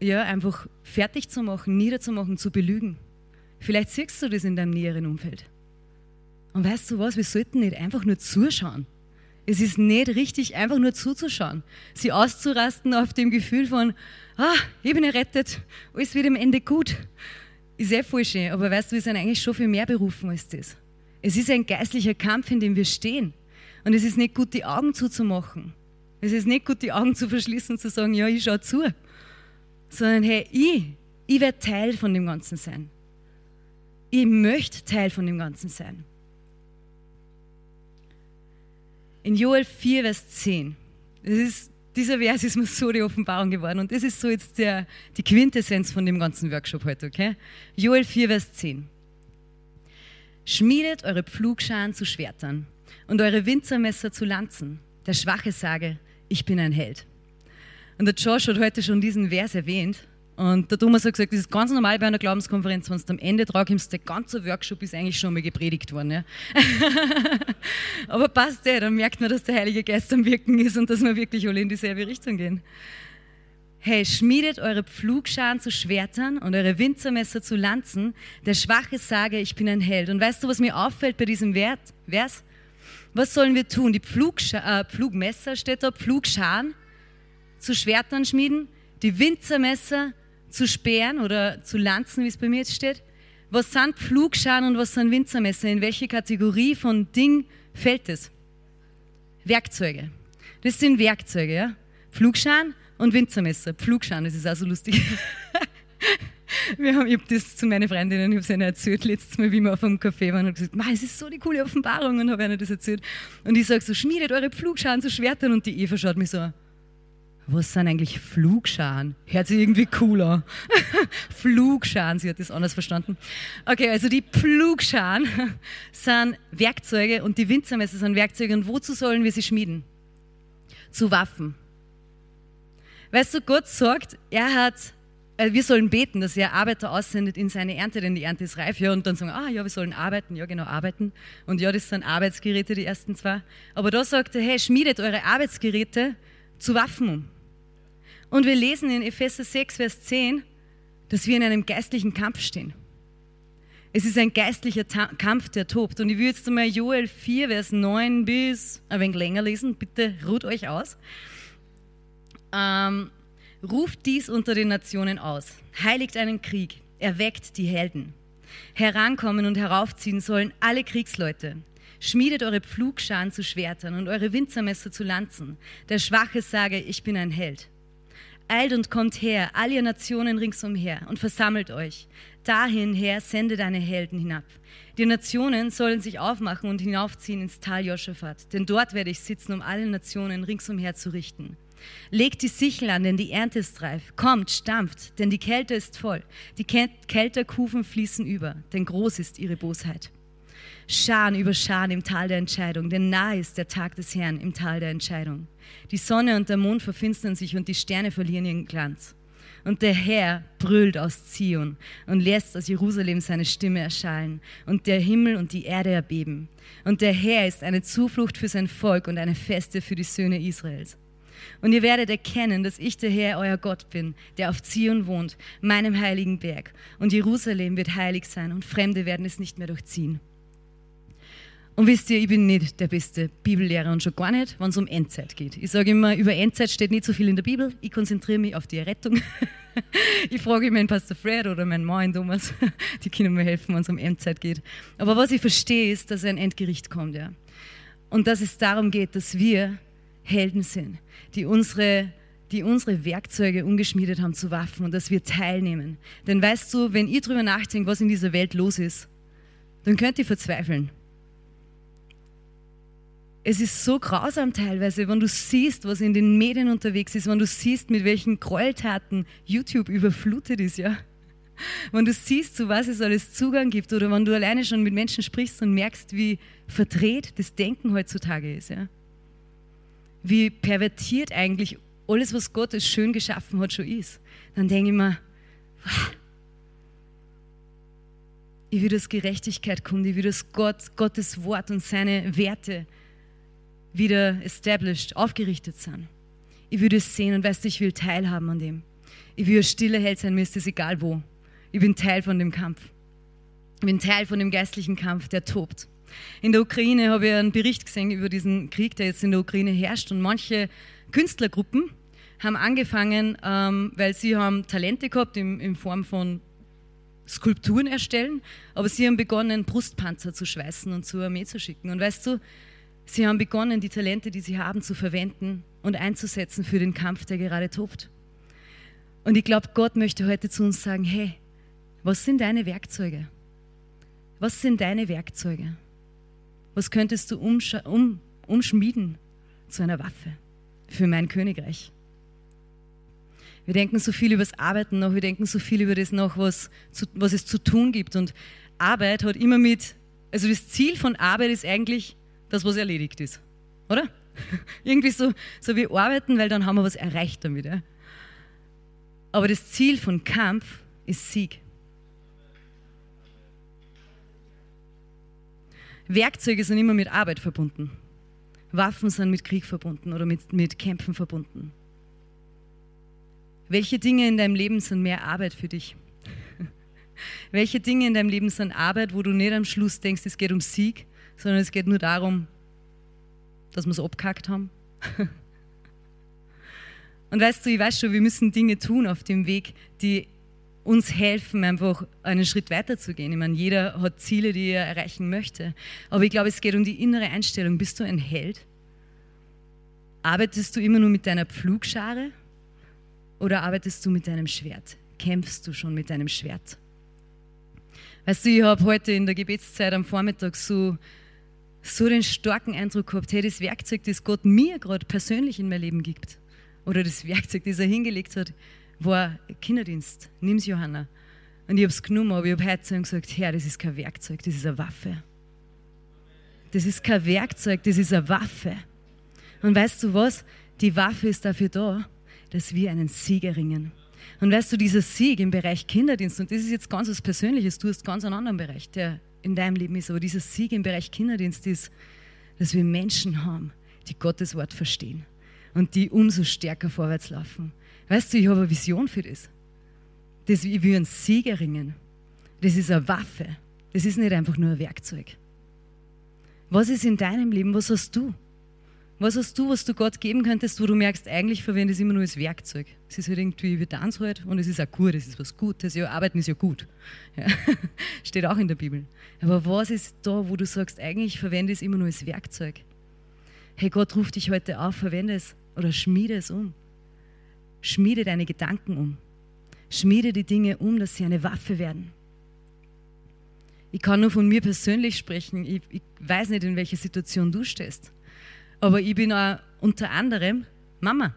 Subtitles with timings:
[0.00, 2.96] ja, einfach fertig zu machen, niederzumachen, zu belügen.
[3.58, 5.44] Vielleicht siehst du das in deinem näheren Umfeld.
[6.54, 8.86] Und weißt du was, wir sollten nicht einfach nur zuschauen.
[9.50, 13.94] Es ist nicht richtig, einfach nur zuzuschauen, sie auszurasten auf dem Gefühl von,
[14.36, 14.54] ah,
[14.84, 15.60] ich bin errettet,
[15.92, 16.96] alles wird am Ende gut.
[17.76, 20.46] Ist eh voll schön, aber weißt du, wir sind eigentlich schon viel mehr berufen als
[20.46, 20.76] das.
[21.20, 23.34] Es ist ein geistlicher Kampf, in dem wir stehen.
[23.82, 25.74] Und es ist nicht gut, die Augen zuzumachen.
[26.20, 28.84] Es ist nicht gut, die Augen zu verschließen und zu sagen, ja, ich schaue zu.
[29.88, 30.84] Sondern, hey, ich,
[31.26, 32.88] ich werde Teil von dem Ganzen sein.
[34.10, 36.04] Ich möchte Teil von dem Ganzen sein.
[39.22, 40.76] In Joel 4, Vers 10.
[41.22, 43.80] Das ist dieser Vers ist mir so die Offenbarung geworden.
[43.80, 44.86] Und das ist so jetzt der,
[45.16, 47.36] die Quintessenz von dem ganzen Workshop heute, okay?
[47.76, 48.88] Joel 4, Vers 10.
[50.44, 52.66] Schmiedet eure Pflugscharen zu Schwertern
[53.06, 54.80] und eure Winzermesser zu Lanzen.
[55.06, 55.98] Der Schwache sage,
[56.28, 57.06] ich bin ein Held.
[57.98, 60.06] Und der Josh hat heute schon diesen Vers erwähnt.
[60.40, 63.18] Und der Thomas hat gesagt, das ist ganz normal bei einer Glaubenskonferenz, wenn du am
[63.18, 66.12] Ende drauf kommst, der ganze Workshop ist eigentlich schon mal gepredigt worden.
[66.12, 66.24] Ja?
[68.08, 71.02] Aber passt ja, dann merkt man, dass der Heilige Geist am Wirken ist und dass
[71.02, 72.62] wir wirklich alle in dieselbe Richtung gehen.
[73.80, 78.14] Hey, schmiedet eure Pflugscharen zu Schwertern und eure Winzermesser zu Lanzen.
[78.46, 80.08] Der Schwache sage, ich bin ein Held.
[80.08, 82.44] Und weißt du, was mir auffällt bei diesem Wert, Vers?
[83.12, 83.92] Was sollen wir tun?
[83.92, 86.72] Die Pflugscha äh, Pflugmesser steht da, Pflugscharen
[87.58, 88.68] zu Schwertern schmieden,
[89.02, 90.14] die Winzermesser
[90.50, 93.02] zu Speeren oder zu Lanzen, wie es bei mir jetzt steht?
[93.50, 95.68] Was sind Pflugscharen und was sind Winzermesser?
[95.68, 98.30] In welche Kategorie von Ding fällt es?
[99.44, 100.10] Werkzeuge.
[100.62, 101.76] Das sind Werkzeuge, ja.
[102.10, 103.74] Flugschan und Winzermesser.
[103.74, 105.00] Pflugschan, das ist auch so lustig.
[106.78, 109.52] Wir haben, ich habe das zu meinen Freundinnen, ich habe es ihnen erzählt, letztes Mal,
[109.52, 112.30] wie wir auf einem Café waren und gesagt, es ist so die coole Offenbarung und
[112.30, 113.02] habe ihnen das erzählt.
[113.44, 116.52] Und ich sage so, schmiedet eure Pflugscharen zu Schwertern und die Eva schaut mich so,
[117.52, 119.16] was sind eigentlich Flugscharen?
[119.26, 120.44] Hört sich irgendwie cooler.
[121.30, 123.16] Flugscharen, sie hat das anders verstanden.
[123.66, 125.26] Okay, also die Pflugscharen
[125.92, 128.54] sind Werkzeuge und die Winzermesser sind Werkzeuge.
[128.54, 129.84] Und wozu sollen wir sie schmieden?
[130.90, 131.54] Zu Waffen.
[133.12, 134.94] Weißt du, Gott sagt, er hat
[135.40, 138.58] äh, wir sollen beten, dass er Arbeiter aussendet in seine Ernte, denn die Ernte ist
[138.58, 138.78] reif.
[138.78, 141.12] Ja, und dann sagen, ah ja, wir sollen arbeiten, ja genau, arbeiten.
[141.46, 143.40] Und ja, das sind Arbeitsgeräte, die ersten zwei.
[143.74, 146.14] Aber da sagt er, hey, schmiedet eure Arbeitsgeräte
[146.58, 147.28] zu Waffen um.
[148.30, 150.44] Und wir lesen in Epheser 6, Vers 10,
[151.08, 152.74] dass wir in einem geistlichen Kampf stehen.
[153.92, 155.98] Es ist ein geistlicher Ta Kampf, der tobt.
[155.98, 159.74] Und ich will jetzt einmal Joel 4, Vers 9 bis ein wenig länger lesen.
[159.74, 160.96] Bitte ruht euch aus.
[162.52, 163.10] Ähm,
[163.68, 165.56] Ruft dies unter den Nationen aus.
[165.82, 166.80] Heiligt einen Krieg.
[166.98, 168.14] Erweckt die Helden.
[168.74, 171.56] Herankommen und heraufziehen sollen alle Kriegsleute.
[171.98, 175.56] Schmiedet eure Pflugscharen zu Schwertern und eure Winzermesser zu Lanzen.
[175.88, 177.69] Der Schwache sage, ich bin ein Held.
[178.52, 182.08] Eilt und kommt her, all ihr Nationen ringsumher, und versammelt euch.
[182.42, 184.42] Dahin her sende deine Helden hinab.
[184.98, 189.52] Die Nationen sollen sich aufmachen und hinaufziehen ins Tal Joschafat, denn dort werde ich sitzen,
[189.52, 191.56] um alle Nationen ringsumher zu richten.
[192.10, 194.16] Legt die Sichel an, denn die Ernte ist reif.
[194.16, 196.24] Kommt, stampft, denn die Kälte ist voll.
[196.58, 200.10] Die Kälterkufen fließen über, denn groß ist ihre Bosheit.
[200.92, 204.52] Scharen über Scharen im Tal der Entscheidung, denn nahe ist der Tag des Herrn im
[204.52, 205.46] Tal der Entscheidung.
[205.92, 209.14] Die Sonne und der Mond verfinstern sich und die Sterne verlieren ihren Glanz.
[209.62, 211.76] Und der Herr brüllt aus Zion
[212.08, 216.48] und lässt aus Jerusalem seine Stimme erschallen und der Himmel und die Erde erbeben.
[216.84, 220.44] Und der Herr ist eine Zuflucht für sein Volk und eine Feste für die Söhne
[220.44, 220.98] Israels.
[221.62, 225.36] Und ihr werdet erkennen, dass ich der Herr, euer Gott bin, der auf Zion wohnt,
[225.60, 226.72] meinem heiligen Berg.
[226.98, 230.18] Und Jerusalem wird heilig sein und Fremde werden es nicht mehr durchziehen.
[231.80, 234.76] Und wisst ihr, ich bin nicht der beste Bibellehrer und schon gar nicht, wenn es
[234.76, 235.56] um Endzeit geht.
[235.56, 237.72] Ich sage immer, über Endzeit steht nicht so viel in der Bibel.
[237.80, 239.22] Ich konzentriere mich auf die Errettung.
[240.30, 242.52] ich frage meinen Pastor Fred oder meinen Mann Thomas,
[243.02, 244.60] die können mir helfen, wenn es um Endzeit geht.
[244.98, 247.14] Aber was ich verstehe, ist, dass ein Endgericht kommt.
[247.14, 247.32] Ja.
[248.10, 249.78] Und dass es darum geht, dass wir
[250.22, 250.98] Helden sind,
[251.34, 252.12] die unsere,
[252.52, 255.96] die unsere Werkzeuge umgeschmiedet haben zu Waffen und dass wir teilnehmen.
[256.26, 259.08] Denn weißt du, wenn ihr darüber nachdenkt, was in dieser Welt los ist,
[259.84, 260.90] dann könnt ihr verzweifeln.
[263.42, 267.38] Es ist so grausam teilweise, wenn du siehst, was in den Medien unterwegs ist, wenn
[267.38, 270.98] du siehst, mit welchen Gräueltaten YouTube überflutet ist, ja.
[271.92, 274.94] Wenn du siehst, zu was es alles Zugang gibt oder wenn du alleine schon mit
[274.94, 278.88] Menschen sprichst und merkst, wie verdreht das Denken heutzutage ist, ja.
[280.22, 284.20] Wie pervertiert eigentlich alles, was Gott als schön geschaffen hat, schon ist,
[284.54, 285.18] dann denke ich mir,
[288.68, 292.86] ich will, dass Gerechtigkeit kommt, ich will, dass Gott, Gottes Wort und seine Werte
[293.92, 296.08] wieder established, aufgerichtet sind.
[296.68, 298.82] Ich will das sehen und weißt du, ich will teilhaben an dem.
[299.36, 301.22] Ich will ein stiller Held sein, mir ist das egal wo.
[301.72, 302.80] Ich bin Teil von dem Kampf.
[303.80, 305.88] Ich bin Teil von dem geistlichen Kampf, der tobt.
[306.42, 309.40] In der Ukraine habe ich einen Bericht gesehen über diesen Krieg, der jetzt in der
[309.40, 310.10] Ukraine herrscht.
[310.10, 310.68] Und manche
[311.12, 311.90] Künstlergruppen
[312.40, 316.40] haben angefangen, ähm, weil sie haben Talente gehabt in, in Form von
[317.28, 318.42] Skulpturen erstellen,
[318.74, 321.90] aber sie haben begonnen, Brustpanzer zu schweißen und zur Armee zu schicken.
[321.90, 322.40] Und weißt du,
[323.14, 327.24] sie haben begonnen, die Talente, die sie haben, zu verwenden und einzusetzen für den Kampf,
[327.24, 328.10] der gerade tobt.
[329.24, 331.34] Und ich glaube, Gott möchte heute zu uns sagen, hey,
[332.02, 333.28] was sind deine Werkzeuge?
[334.38, 335.76] Was sind deine Werkzeuge?
[336.74, 339.18] Was könntest du um, umschmieden
[339.68, 340.32] zu einer Waffe
[340.88, 341.92] für mein Königreich?
[343.66, 346.38] Wir denken so viel über das Arbeiten noch, wir denken so viel über das noch,
[346.38, 348.16] was, zu, was es zu tun gibt.
[348.16, 348.32] Und
[348.78, 349.94] Arbeit hat immer mit,
[350.32, 352.16] also das Ziel von Arbeit ist eigentlich
[352.50, 353.40] das, was erledigt ist.
[353.88, 354.08] Oder?
[354.84, 357.64] Irgendwie so, so wie arbeiten, weil dann haben wir was erreicht damit.
[357.64, 357.82] Ja?
[359.32, 361.60] Aber das Ziel von Kampf ist Sieg.
[366.08, 367.90] Werkzeuge sind immer mit Arbeit verbunden.
[368.72, 371.72] Waffen sind mit Krieg verbunden oder mit, mit Kämpfen verbunden.
[373.68, 375.94] Welche Dinge in deinem Leben sind mehr Arbeit für dich?
[377.52, 380.50] Welche Dinge in deinem Leben sind Arbeit, wo du nicht am Schluss denkst, es geht
[380.50, 381.06] um Sieg,
[381.40, 382.46] sondern es geht nur darum,
[383.72, 384.70] dass wir es abkackt haben?
[387.30, 390.26] Und weißt du, ich weiß schon, wir müssen Dinge tun auf dem Weg, die
[390.82, 393.30] uns helfen, einfach einen Schritt weiter zu gehen.
[393.30, 395.74] Ich meine, jeder hat Ziele, die er erreichen möchte.
[396.08, 397.78] Aber ich glaube, es geht um die innere Einstellung.
[397.78, 398.66] Bist du ein Held
[400.22, 402.30] Arbeitest du immer nur mit deiner Pflugschare
[403.38, 404.98] oder arbeitest du mit deinem Schwert?
[405.18, 406.76] Kämpfst du schon mit deinem Schwert?
[408.26, 410.98] Weißt du, ich habe heute in der Gebetszeit am Vormittag so,
[411.82, 415.80] so den starken Eindruck gehabt, hey, das Werkzeug, das Gott mir gerade persönlich in mein
[415.80, 416.38] Leben gibt,
[416.86, 418.52] oder das Werkzeug, das er hingelegt hat,
[418.98, 420.30] war Kinderdienst.
[420.40, 421.08] Nimm's, Johanna.
[421.68, 424.42] Und ich habe es genommen, aber ich habe heute gesagt, Herr, das ist kein Werkzeug,
[424.42, 425.22] das ist eine Waffe.
[426.72, 428.76] Das ist kein Werkzeug, das ist eine Waffe.
[429.62, 430.44] Und weißt du was?
[430.80, 432.08] Die Waffe ist dafür da,
[432.50, 433.92] dass wir einen Sieg erringen.
[434.40, 437.78] Und weißt du, dieser Sieg im Bereich Kinderdienst, und das ist jetzt ganz was Persönliches,
[437.78, 440.82] du hast ganz einen anderen Bereich, der in deinem Leben ist, aber dieser Sieg im
[440.82, 441.90] Bereich Kinderdienst ist,
[442.58, 443.72] dass wir Menschen haben,
[444.08, 445.24] die Gottes Wort verstehen
[445.74, 447.72] und die umso stärker vorwärts laufen.
[448.08, 449.48] Weißt du, ich habe eine Vision für das.
[450.46, 451.94] das ich will einen Sieg erringen.
[452.60, 453.56] Das ist eine Waffe.
[453.92, 455.36] Das ist nicht einfach nur ein Werkzeug.
[456.68, 457.74] Was ist in deinem Leben?
[457.74, 458.34] Was hast du?
[459.20, 462.14] Was hast du, was du Gott geben könntest, wo du merkst, eigentlich verwende es immer
[462.14, 462.86] nur als Werkzeug?
[463.06, 465.58] Es ist halt irgendwie, wir tanzen halt und es ist auch gut, es ist was
[465.58, 465.94] Gutes.
[465.94, 466.88] Ja, arbeiten ist ja gut.
[467.36, 467.46] Ja.
[468.24, 469.04] Steht auch in der Bibel.
[469.42, 472.80] Aber was ist da, wo du sagst, eigentlich verwende es immer nur als Werkzeug?
[473.76, 476.72] Hey, Gott ruft dich heute auf, verwende es oder schmiede es um.
[477.82, 479.18] Schmiede deine Gedanken um.
[479.90, 482.10] Schmiede die Dinge um, dass sie eine Waffe werden.
[483.92, 485.66] Ich kann nur von mir persönlich sprechen.
[485.66, 488.14] Ich, ich weiß nicht, in welcher Situation du stehst.
[488.80, 490.66] Aber ich bin auch unter anderem
[491.00, 491.34] Mama.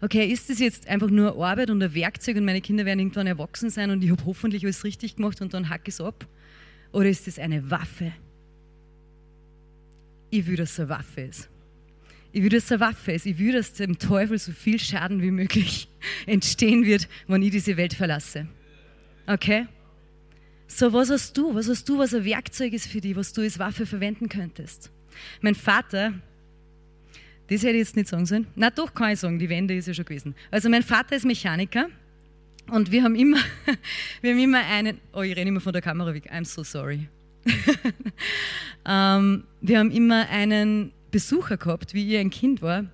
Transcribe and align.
Okay, 0.00 0.26
ist 0.26 0.48
das 0.48 0.60
jetzt 0.60 0.86
einfach 0.86 1.10
nur 1.10 1.44
Arbeit 1.44 1.70
und 1.70 1.82
ein 1.82 1.92
Werkzeug 1.92 2.36
und 2.36 2.44
meine 2.44 2.60
Kinder 2.60 2.84
werden 2.84 3.00
irgendwann 3.00 3.26
erwachsen 3.26 3.68
sein 3.68 3.90
und 3.90 4.02
ich 4.04 4.10
habe 4.10 4.24
hoffentlich 4.24 4.62
alles 4.64 4.84
richtig 4.84 5.16
gemacht 5.16 5.40
und 5.40 5.54
dann 5.54 5.68
hack 5.68 5.82
ich 5.84 5.94
es 5.94 6.00
ab? 6.00 6.26
Oder 6.92 7.08
ist 7.08 7.26
das 7.26 7.38
eine 7.38 7.68
Waffe? 7.70 8.12
Ich 10.30 10.46
will, 10.46 10.56
dass 10.56 10.72
es 10.72 10.80
eine 10.80 10.90
Waffe 10.90 11.22
ist. 11.22 11.48
Ich 12.30 12.42
will, 12.42 12.50
dass 12.50 12.64
es 12.64 12.72
eine 12.72 12.80
Waffe 12.80 13.12
ist. 13.12 13.26
Ich 13.26 13.38
will, 13.38 13.52
dass 13.52 13.72
dem 13.72 13.98
Teufel 13.98 14.38
so 14.38 14.52
viel 14.52 14.78
Schaden 14.78 15.20
wie 15.20 15.32
möglich 15.32 15.88
entstehen 16.26 16.84
wird, 16.84 17.08
wenn 17.26 17.42
ich 17.42 17.50
diese 17.50 17.76
Welt 17.76 17.94
verlasse. 17.94 18.46
Okay? 19.26 19.66
So, 20.68 20.92
was 20.92 21.10
hast 21.10 21.36
du? 21.36 21.54
Was 21.54 21.68
hast 21.68 21.88
du, 21.88 21.98
was 21.98 22.14
ein 22.14 22.24
Werkzeug 22.24 22.72
ist 22.72 22.86
für 22.86 23.00
dich, 23.00 23.16
was 23.16 23.32
du 23.32 23.40
als 23.40 23.58
Waffe 23.58 23.86
verwenden 23.86 24.28
könntest? 24.28 24.92
Mein 25.40 25.54
Vater, 25.54 26.12
das 27.48 27.62
hätte 27.62 27.72
ich 27.72 27.78
jetzt 27.78 27.96
nicht 27.96 28.08
sagen 28.08 28.26
sollen. 28.26 28.46
Na 28.54 28.70
doch, 28.70 28.92
kann 28.92 29.12
ich 29.12 29.20
sagen, 29.20 29.38
die 29.38 29.48
Wende 29.48 29.74
ist 29.74 29.88
ja 29.88 29.94
schon 29.94 30.04
gewesen. 30.04 30.34
Also 30.50 30.68
mein 30.68 30.82
Vater 30.82 31.16
ist 31.16 31.24
Mechaniker 31.24 31.88
und 32.70 32.92
wir 32.92 33.02
haben 33.02 33.14
immer, 33.14 33.38
wir 34.20 34.32
haben 34.32 34.38
immer 34.38 34.60
einen, 34.64 34.98
oh, 35.12 35.22
ich 35.22 35.34
renne 35.34 35.48
immer 35.48 35.60
von 35.60 35.72
der 35.72 35.82
Kamera 35.82 36.12
weg, 36.12 36.30
I'm 36.30 36.44
so 36.44 36.62
sorry. 36.62 37.08
ähm, 38.86 39.44
wir 39.60 39.78
haben 39.78 39.90
immer 39.90 40.28
einen 40.28 40.92
Besucher 41.10 41.56
gehabt, 41.56 41.94
wie 41.94 42.14
ich 42.14 42.18
ein 42.18 42.30
Kind 42.30 42.60
war, 42.60 42.84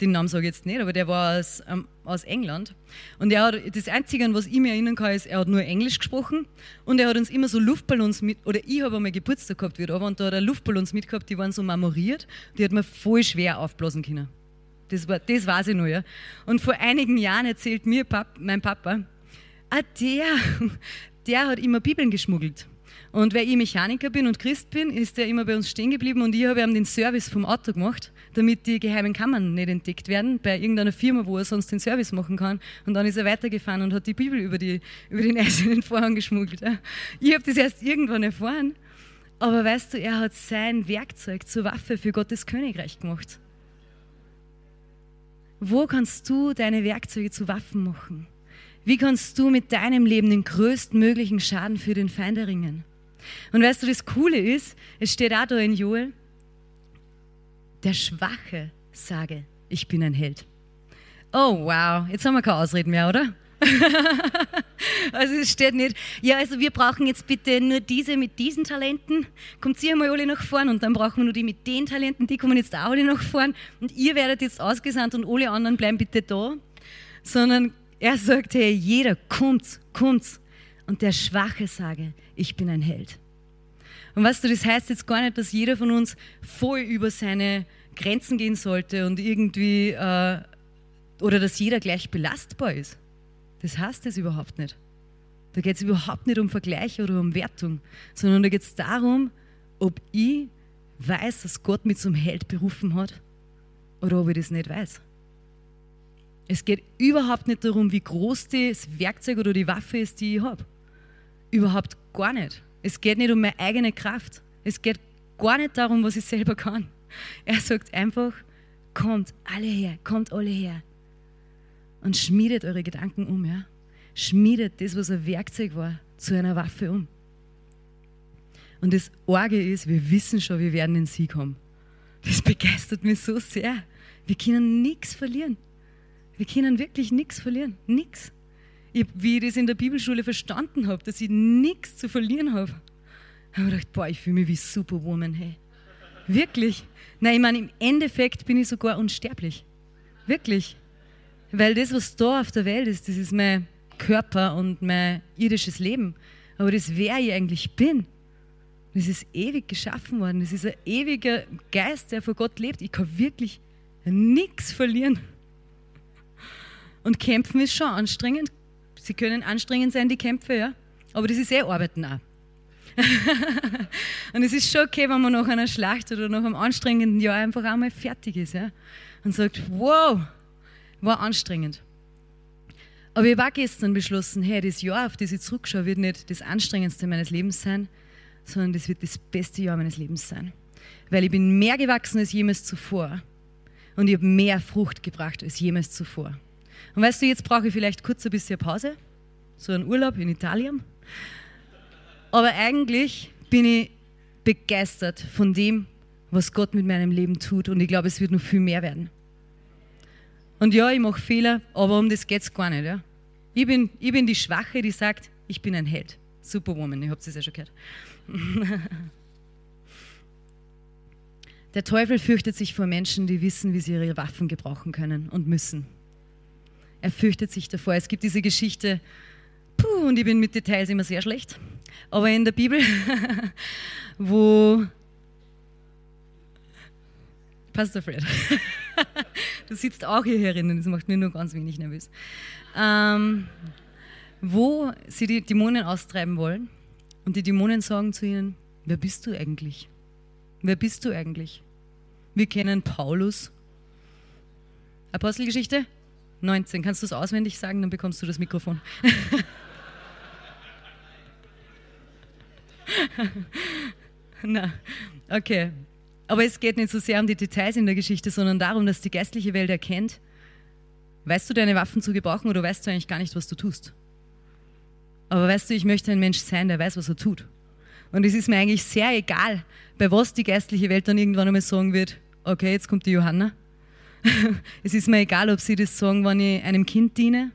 den 0.00 0.12
Namen 0.12 0.28
sage 0.28 0.46
ich 0.46 0.54
jetzt 0.54 0.66
nicht, 0.66 0.80
aber 0.80 0.92
der 0.92 1.08
war 1.08 1.38
aus, 1.38 1.62
ähm, 1.68 1.86
aus 2.10 2.24
England. 2.24 2.74
Und 3.18 3.32
er 3.32 3.44
hat, 3.44 3.54
das 3.74 3.88
Einzige, 3.88 4.24
an 4.24 4.34
was 4.34 4.46
ich 4.46 4.58
mich 4.58 4.72
erinnern 4.72 4.96
kann, 4.96 5.12
ist, 5.12 5.26
er 5.26 5.38
hat 5.38 5.48
nur 5.48 5.62
Englisch 5.62 5.98
gesprochen 5.98 6.46
und 6.84 7.00
er 7.00 7.08
hat 7.08 7.16
uns 7.16 7.30
immer 7.30 7.48
so 7.48 7.58
Luftballons 7.58 8.22
mit, 8.22 8.38
oder 8.44 8.60
ich 8.66 8.82
habe 8.82 8.96
einmal 8.96 9.12
Geburtstag 9.12 9.58
gehabt 9.58 9.78
wieder, 9.78 9.94
aber 9.94 10.06
und 10.06 10.20
da 10.20 10.26
hat 10.26 10.32
er 10.32 10.40
Luftballons 10.40 10.92
mitgehabt, 10.92 11.28
die 11.30 11.38
waren 11.38 11.52
so 11.52 11.62
marmoriert, 11.62 12.26
die 12.58 12.64
hat 12.64 12.72
man 12.72 12.84
voll 12.84 13.22
schwer 13.22 13.58
aufblasen 13.58 14.02
können. 14.02 14.28
Das, 14.88 15.06
war, 15.06 15.20
das 15.20 15.46
weiß 15.46 15.68
ich 15.68 15.76
noch, 15.76 15.86
ja. 15.86 16.02
Und 16.46 16.60
vor 16.60 16.74
einigen 16.74 17.16
Jahren 17.16 17.46
erzählt 17.46 17.86
mir 17.86 18.04
Pap, 18.04 18.26
mein 18.38 18.60
Papa, 18.60 19.04
ah, 19.70 19.80
der, 20.00 20.24
der 21.26 21.46
hat 21.46 21.58
immer 21.60 21.80
Bibeln 21.80 22.10
geschmuggelt. 22.10 22.66
Und 23.12 23.34
weil 23.34 23.48
ich 23.48 23.56
Mechaniker 23.56 24.08
bin 24.08 24.28
und 24.28 24.38
Christ 24.38 24.70
bin, 24.70 24.90
ist 24.90 25.18
er 25.18 25.26
immer 25.26 25.44
bei 25.44 25.56
uns 25.56 25.68
stehen 25.68 25.90
geblieben 25.90 26.22
und 26.22 26.32
ich 26.32 26.44
habe 26.46 26.62
ihm 26.62 26.74
den 26.74 26.84
Service 26.84 27.28
vom 27.28 27.44
Auto 27.44 27.72
gemacht, 27.72 28.12
damit 28.34 28.66
die 28.66 28.78
geheimen 28.78 29.12
Kammern 29.12 29.54
nicht 29.54 29.68
entdeckt 29.68 30.06
werden 30.06 30.38
bei 30.40 30.56
irgendeiner 30.58 30.92
Firma, 30.92 31.26
wo 31.26 31.36
er 31.36 31.44
sonst 31.44 31.72
den 31.72 31.80
Service 31.80 32.12
machen 32.12 32.36
kann. 32.36 32.60
Und 32.86 32.94
dann 32.94 33.06
ist 33.06 33.16
er 33.16 33.24
weitergefahren 33.24 33.82
und 33.82 33.92
hat 33.92 34.06
die 34.06 34.14
Bibel 34.14 34.38
über, 34.38 34.58
die, 34.58 34.80
über 35.08 35.22
den 35.22 35.36
eisernen 35.38 35.82
Vorhang 35.82 36.14
geschmuggelt. 36.14 36.62
Ich 37.18 37.34
habe 37.34 37.42
das 37.42 37.56
erst 37.56 37.82
irgendwann 37.82 38.22
erfahren. 38.22 38.74
Aber 39.40 39.64
weißt 39.64 39.94
du, 39.94 39.98
er 39.98 40.18
hat 40.18 40.34
sein 40.34 40.86
Werkzeug 40.86 41.48
zur 41.48 41.64
Waffe 41.64 41.98
für 41.98 42.12
Gottes 42.12 42.46
Königreich 42.46 43.00
gemacht. 43.00 43.40
Wo 45.58 45.86
kannst 45.86 46.28
du 46.28 46.52
deine 46.52 46.84
Werkzeuge 46.84 47.30
zu 47.30 47.48
Waffen 47.48 47.84
machen? 47.84 48.28
Wie 48.84 48.98
kannst 48.98 49.38
du 49.38 49.50
mit 49.50 49.72
deinem 49.72 50.06
Leben 50.06 50.30
den 50.30 50.44
größtmöglichen 50.44 51.40
Schaden 51.40 51.76
für 51.76 51.94
den 51.94 52.08
Feind 52.08 52.38
erringen? 52.38 52.84
Und 53.52 53.62
weißt 53.62 53.82
du, 53.82 53.86
das 53.86 54.04
Coole 54.04 54.38
ist, 54.38 54.76
es 54.98 55.12
steht 55.12 55.32
auch 55.32 55.46
da 55.46 55.56
in 55.56 55.74
Joel, 55.74 56.12
der 57.82 57.94
Schwache 57.94 58.70
sage, 58.92 59.44
ich 59.68 59.88
bin 59.88 60.02
ein 60.02 60.14
Held. 60.14 60.46
Oh 61.32 61.64
wow, 61.64 62.06
jetzt 62.10 62.24
haben 62.24 62.34
wir 62.34 62.42
keine 62.42 62.56
Ausreden 62.58 62.90
mehr, 62.90 63.08
oder? 63.08 63.32
also 65.12 65.34
es 65.34 65.50
steht 65.50 65.74
nicht, 65.74 65.94
ja, 66.22 66.38
also 66.38 66.58
wir 66.58 66.70
brauchen 66.70 67.06
jetzt 67.06 67.26
bitte 67.26 67.60
nur 67.60 67.80
diese 67.80 68.16
mit 68.16 68.38
diesen 68.38 68.64
Talenten, 68.64 69.26
kommt 69.60 69.82
ihr 69.82 69.94
mal 69.96 70.10
alle 70.10 70.26
nach 70.26 70.42
vorn 70.42 70.68
und 70.68 70.82
dann 70.82 70.94
brauchen 70.94 71.18
wir 71.18 71.24
nur 71.24 71.32
die 71.32 71.44
mit 71.44 71.66
den 71.66 71.86
Talenten, 71.86 72.26
die 72.26 72.38
kommen 72.38 72.56
jetzt 72.56 72.74
auch 72.74 72.90
alle 72.90 73.04
nach 73.04 73.22
vorn 73.22 73.54
und 73.80 73.92
ihr 73.92 74.14
werdet 74.14 74.40
jetzt 74.42 74.60
ausgesandt 74.60 75.14
und 75.14 75.26
alle 75.26 75.50
anderen 75.50 75.76
bleiben 75.76 75.98
bitte 75.98 76.22
da. 76.22 76.54
Sondern 77.22 77.74
er 77.98 78.16
sagt, 78.16 78.54
hey, 78.54 78.72
jeder 78.72 79.14
kommt, 79.14 79.78
kommt 79.92 80.24
und 80.90 81.02
der 81.02 81.12
Schwache 81.12 81.68
sage, 81.68 82.14
ich 82.34 82.56
bin 82.56 82.68
ein 82.68 82.82
Held. 82.82 83.20
Und 84.16 84.24
weißt 84.24 84.42
du, 84.42 84.48
das 84.48 84.64
heißt 84.64 84.90
jetzt 84.90 85.06
gar 85.06 85.22
nicht, 85.22 85.38
dass 85.38 85.52
jeder 85.52 85.76
von 85.76 85.92
uns 85.92 86.16
voll 86.42 86.80
über 86.80 87.12
seine 87.12 87.64
Grenzen 87.94 88.38
gehen 88.38 88.56
sollte 88.56 89.06
und 89.06 89.20
irgendwie, 89.20 89.90
äh, 89.90 90.40
oder 91.20 91.38
dass 91.38 91.60
jeder 91.60 91.78
gleich 91.78 92.10
belastbar 92.10 92.74
ist. 92.74 92.98
Das 93.62 93.78
heißt 93.78 94.04
es 94.06 94.16
überhaupt 94.16 94.58
nicht. 94.58 94.76
Da 95.52 95.60
geht 95.60 95.76
es 95.76 95.82
überhaupt 95.82 96.26
nicht 96.26 96.40
um 96.40 96.50
Vergleich 96.50 97.00
oder 97.00 97.20
um 97.20 97.36
Wertung, 97.36 97.80
sondern 98.14 98.42
da 98.42 98.48
geht 98.48 98.62
es 98.62 98.74
darum, 98.74 99.30
ob 99.78 100.00
ich 100.10 100.48
weiß, 100.98 101.42
dass 101.42 101.62
Gott 101.62 101.86
mich 101.86 101.98
zum 101.98 102.16
Held 102.16 102.48
berufen 102.48 102.96
hat 102.96 103.22
oder 104.00 104.20
ob 104.20 104.28
ich 104.28 104.34
das 104.34 104.50
nicht 104.50 104.68
weiß. 104.68 105.00
Es 106.48 106.64
geht 106.64 106.82
überhaupt 106.98 107.46
nicht 107.46 107.64
darum, 107.64 107.92
wie 107.92 108.00
groß 108.00 108.48
das 108.48 108.98
Werkzeug 108.98 109.38
oder 109.38 109.52
die 109.52 109.68
Waffe 109.68 109.98
ist, 109.98 110.20
die 110.20 110.34
ich 110.34 110.42
habe. 110.42 110.64
Überhaupt 111.50 111.96
gar 112.12 112.32
nicht. 112.32 112.62
Es 112.82 113.00
geht 113.00 113.18
nicht 113.18 113.30
um 113.30 113.40
meine 113.40 113.58
eigene 113.58 113.92
Kraft. 113.92 114.42
Es 114.64 114.80
geht 114.80 115.00
gar 115.38 115.58
nicht 115.58 115.76
darum, 115.76 116.02
was 116.02 116.16
ich 116.16 116.24
selber 116.24 116.54
kann. 116.54 116.88
Er 117.44 117.60
sagt 117.60 117.92
einfach, 117.92 118.32
kommt 118.94 119.34
alle 119.44 119.66
her, 119.66 119.98
kommt 120.04 120.32
alle 120.32 120.50
her. 120.50 120.82
Und 122.02 122.16
schmiedet 122.16 122.64
eure 122.64 122.82
Gedanken 122.82 123.26
um, 123.26 123.44
ja. 123.44 123.66
Schmiedet 124.14 124.80
das, 124.80 124.96
was 124.96 125.10
ein 125.10 125.26
Werkzeug 125.26 125.74
war, 125.74 126.00
zu 126.16 126.36
einer 126.36 126.56
Waffe 126.56 126.90
um. 126.90 127.08
Und 128.80 128.94
das 128.94 129.10
Orge 129.26 129.60
ist, 129.60 129.86
wir 129.86 130.10
wissen 130.10 130.40
schon, 130.40 130.58
wir 130.58 130.72
werden 130.72 130.94
den 130.94 131.06
Sieg 131.06 131.34
haben. 131.34 131.56
Das 132.24 132.40
begeistert 132.42 133.04
mich 133.04 133.20
so 133.20 133.38
sehr. 133.38 133.82
Wir 134.26 134.36
können 134.36 134.82
nichts 134.82 135.14
verlieren. 135.14 135.56
Wir 136.36 136.46
können 136.46 136.78
wirklich 136.78 137.12
nichts 137.12 137.40
verlieren. 137.40 137.76
Nichts 137.86 138.32
wie 138.92 139.36
ich 139.38 139.44
das 139.44 139.56
in 139.56 139.66
der 139.66 139.74
Bibelschule 139.74 140.24
verstanden 140.24 140.86
habe, 140.88 141.02
dass 141.04 141.20
ich 141.20 141.30
nichts 141.30 141.96
zu 141.96 142.08
verlieren 142.08 142.52
habe, 142.52 142.72
habe 143.52 143.68
ich 143.68 143.72
gedacht, 143.72 143.92
boah, 143.92 144.08
ich 144.08 144.20
fühle 144.20 144.34
mich 144.34 144.48
wie 144.48 144.56
Superwoman, 144.56 145.34
hey. 145.34 145.56
Wirklich. 146.26 146.84
Nein, 147.18 147.34
ich 147.34 147.40
meine, 147.40 147.58
im 147.58 147.70
Endeffekt 147.78 148.46
bin 148.46 148.56
ich 148.56 148.68
sogar 148.68 148.98
unsterblich. 148.98 149.64
Wirklich. 150.26 150.76
Weil 151.52 151.74
das, 151.74 151.92
was 151.92 152.14
da 152.14 152.40
auf 152.40 152.52
der 152.52 152.64
Welt 152.64 152.86
ist, 152.86 153.08
das 153.08 153.16
ist 153.16 153.32
mein 153.32 153.66
Körper 153.98 154.54
und 154.54 154.80
mein 154.80 155.22
irdisches 155.36 155.78
Leben. 155.78 156.14
Aber 156.56 156.70
das, 156.70 156.96
wer 156.96 157.18
ich 157.18 157.32
eigentlich 157.32 157.72
bin, 157.72 158.06
das 158.94 159.06
ist 159.06 159.26
ewig 159.32 159.68
geschaffen 159.68 160.20
worden. 160.20 160.40
Das 160.40 160.52
ist 160.52 160.66
ein 160.66 160.74
ewiger 160.84 161.44
Geist, 161.70 162.12
der 162.12 162.22
vor 162.22 162.34
Gott 162.34 162.58
lebt. 162.58 162.82
Ich 162.82 162.92
kann 162.92 163.08
wirklich 163.18 163.60
nichts 164.04 164.72
verlieren. 164.72 165.18
Und 167.02 167.18
kämpfen 167.18 167.60
ist 167.60 167.74
schon 167.74 167.88
anstrengend. 167.88 168.50
Sie 169.02 169.14
können 169.14 169.42
anstrengend 169.42 169.92
sein, 169.92 170.08
die 170.08 170.16
Kämpfe, 170.16 170.54
ja. 170.54 170.72
Aber 171.12 171.26
das 171.26 171.38
ist 171.38 171.50
eh 171.50 171.62
Arbeiten 171.62 172.04
auch. 172.04 172.18
und 174.34 174.42
es 174.42 174.52
ist 174.52 174.70
schon 174.70 174.82
okay, 174.82 175.08
wenn 175.08 175.20
man 175.20 175.32
nach 175.32 175.48
einer 175.48 175.66
Schlacht 175.66 176.12
oder 176.12 176.28
nach 176.28 176.44
einem 176.44 176.54
anstrengenden 176.54 177.20
Jahr 177.20 177.36
einfach 177.36 177.64
einmal 177.64 177.90
fertig 177.90 178.36
ist, 178.36 178.54
ja. 178.54 178.70
Und 179.24 179.34
sagt, 179.34 179.62
wow, 179.70 180.20
war 181.00 181.20
anstrengend. 181.20 181.82
Aber 183.14 183.26
ich 183.26 183.36
habe 183.36 183.52
gestern 183.52 183.92
beschlossen, 183.92 184.42
hey, 184.42 184.60
das 184.60 184.82
Jahr, 184.82 185.06
auf 185.06 185.16
das 185.16 185.32
ich 185.32 185.40
zurückschaue, 185.40 185.86
wird 185.86 185.98
nicht 185.98 186.30
das 186.30 186.42
anstrengendste 186.42 187.06
meines 187.06 187.30
Lebens 187.30 187.60
sein, 187.62 187.88
sondern 188.44 188.72
das 188.72 188.88
wird 188.88 189.02
das 189.02 189.18
beste 189.18 189.62
Jahr 189.62 189.76
meines 189.76 189.96
Lebens 189.96 190.28
sein. 190.28 190.52
Weil 191.10 191.24
ich 191.24 191.30
bin 191.30 191.58
mehr 191.58 191.76
gewachsen 191.76 192.18
als 192.18 192.32
jemals 192.32 192.64
zuvor. 192.64 193.22
Und 193.96 194.08
ich 194.08 194.14
habe 194.14 194.26
mehr 194.26 194.60
Frucht 194.60 195.02
gebracht 195.02 195.42
als 195.42 195.58
jemals 195.58 195.90
zuvor. 195.90 196.38
Und 196.94 197.02
weißt 197.02 197.22
du, 197.22 197.26
jetzt 197.26 197.44
brauche 197.44 197.68
ich 197.68 197.72
vielleicht 197.72 198.02
kurz 198.02 198.24
ein 198.24 198.30
bisschen 198.30 198.58
Pause, 198.58 198.96
so 199.56 199.72
einen 199.72 199.86
Urlaub 199.86 200.18
in 200.18 200.28
Italien. 200.28 200.82
Aber 202.30 202.54
eigentlich 202.54 203.30
bin 203.48 203.64
ich 203.64 203.90
begeistert 204.44 205.20
von 205.20 205.52
dem, 205.54 205.86
was 206.30 206.52
Gott 206.52 206.74
mit 206.74 206.86
meinem 206.86 207.10
Leben 207.10 207.38
tut. 207.38 207.68
Und 207.68 207.80
ich 207.80 207.88
glaube, 207.88 208.08
es 208.08 208.20
wird 208.20 208.30
noch 208.30 208.40
viel 208.40 208.60
mehr 208.60 208.82
werden. 208.82 209.10
Und 210.58 210.74
ja, 210.74 210.90
ich 210.90 211.00
mache 211.00 211.20
Fehler, 211.20 211.62
aber 211.74 211.98
um 211.98 212.08
das 212.08 212.26
geht 212.26 212.42
es 212.42 212.52
gar 212.52 212.70
nicht. 212.70 212.84
Ja? 212.84 213.02
Ich, 213.54 213.66
bin, 213.66 213.90
ich 213.98 214.12
bin 214.12 214.26
die 214.26 214.34
Schwache, 214.34 214.82
die 214.82 214.90
sagt, 214.90 215.30
ich 215.48 215.62
bin 215.62 215.74
ein 215.74 215.86
Held. 215.86 216.18
Superwoman, 216.42 217.02
ihr 217.02 217.10
habt 217.10 217.26
es 217.26 217.34
ja 217.34 217.42
schon 217.42 217.52
gehört. 217.52 217.72
Der 221.74 221.84
Teufel 221.84 222.18
fürchtet 222.18 222.56
sich 222.56 222.74
vor 222.74 222.86
Menschen, 222.86 223.26
die 223.26 223.42
wissen, 223.42 223.72
wie 223.72 223.80
sie 223.80 223.92
ihre 223.92 224.16
Waffen 224.16 224.48
gebrauchen 224.48 224.90
können 224.92 225.28
und 225.28 225.46
müssen. 225.46 225.86
Er 227.02 227.10
fürchtet 227.10 227.50
sich 227.50 227.68
davor. 227.68 227.94
Es 227.94 228.08
gibt 228.08 228.22
diese 228.22 228.42
Geschichte, 228.42 229.00
puh, 229.76 230.06
und 230.06 230.18
ich 230.18 230.24
bin 230.24 230.38
mit 230.38 230.54
Details 230.54 230.88
immer 230.88 231.04
sehr 231.04 231.22
schlecht, 231.22 231.58
aber 232.10 232.28
in 232.30 232.44
der 232.44 232.52
Bibel, 232.52 232.80
wo 234.18 234.86
Pastor 237.72 238.02
Fred, 238.02 238.22
du 239.68 239.76
sitzt 239.76 240.04
auch 240.04 240.24
hier 240.24 240.38
herinnen, 240.38 240.76
das 240.76 240.86
macht 240.86 241.08
mir 241.08 241.16
nur 241.16 241.30
ganz 241.30 241.54
wenig 241.54 241.78
nervös, 241.78 242.10
ähm, 242.76 243.48
wo 244.42 244.92
sie 245.08 245.26
die 245.26 245.40
Dämonen 245.40 245.84
austreiben 245.84 246.36
wollen 246.36 246.68
und 247.24 247.36
die 247.36 247.42
Dämonen 247.42 247.80
sagen 247.80 248.12
zu 248.12 248.26
ihnen, 248.26 248.56
wer 248.84 248.96
bist 248.96 249.26
du 249.26 249.36
eigentlich? 249.38 249.88
Wer 250.62 250.76
bist 250.76 251.04
du 251.04 251.14
eigentlich? 251.14 251.62
Wir 252.34 252.46
kennen 252.46 252.82
Paulus. 252.82 253.50
Apostelgeschichte 255.12 255.86
19. 256.42 256.82
Kannst 256.82 257.02
du 257.02 257.06
es 257.06 257.12
auswendig 257.12 257.58
sagen, 257.58 257.80
dann 257.80 257.90
bekommst 257.90 258.22
du 258.22 258.26
das 258.26 258.38
Mikrofon. 258.38 258.80
Na, 264.42 264.72
okay. 265.28 265.70
Aber 266.26 266.44
es 266.44 266.60
geht 266.60 266.76
nicht 266.76 266.90
so 266.90 266.98
sehr 267.00 267.20
um 267.20 267.26
die 267.26 267.36
Details 267.36 267.76
in 267.76 267.86
der 267.86 267.94
Geschichte, 267.94 268.30
sondern 268.30 268.58
darum, 268.58 268.86
dass 268.86 269.00
die 269.00 269.10
geistliche 269.10 269.52
Welt 269.52 269.68
erkennt, 269.68 270.20
weißt 271.24 271.50
du 271.50 271.54
deine 271.54 271.74
Waffen 271.74 272.02
zu 272.02 272.12
gebrauchen 272.12 272.48
oder 272.48 272.62
weißt 272.62 272.86
du 272.86 272.90
eigentlich 272.90 273.08
gar 273.08 273.18
nicht, 273.18 273.34
was 273.34 273.48
du 273.48 273.56
tust? 273.56 273.92
Aber 275.28 275.46
weißt 275.46 275.70
du, 275.70 275.74
ich 275.74 275.84
möchte 275.84 276.12
ein 276.12 276.20
Mensch 276.20 276.38
sein, 276.38 276.68
der 276.68 276.78
weiß, 276.78 276.96
was 276.96 277.08
er 277.08 277.16
tut. 277.16 277.46
Und 278.12 278.24
es 278.24 278.34
ist 278.34 278.48
mir 278.48 278.56
eigentlich 278.56 278.82
sehr 278.82 279.16
egal, 279.16 279.64
bei 279.98 280.10
was 280.10 280.34
die 280.34 280.42
geistliche 280.42 280.88
Welt 280.88 281.06
dann 281.06 281.18
irgendwann 281.18 281.46
einmal 281.46 281.62
sagen 281.62 281.92
wird, 281.92 282.16
okay, 282.44 282.72
jetzt 282.72 282.88
kommt 282.88 283.06
die 283.06 283.12
Johanna. 283.12 283.52
es 284.82 284.94
ist 284.94 285.08
mir 285.08 285.18
egal, 285.18 285.50
ob 285.50 285.60
sie 285.60 285.76
das 285.76 285.98
sagen, 285.98 286.24
wenn 286.24 286.40
ich 286.40 286.62
einem 286.62 286.86
Kind 286.86 287.16
diene 287.16 287.52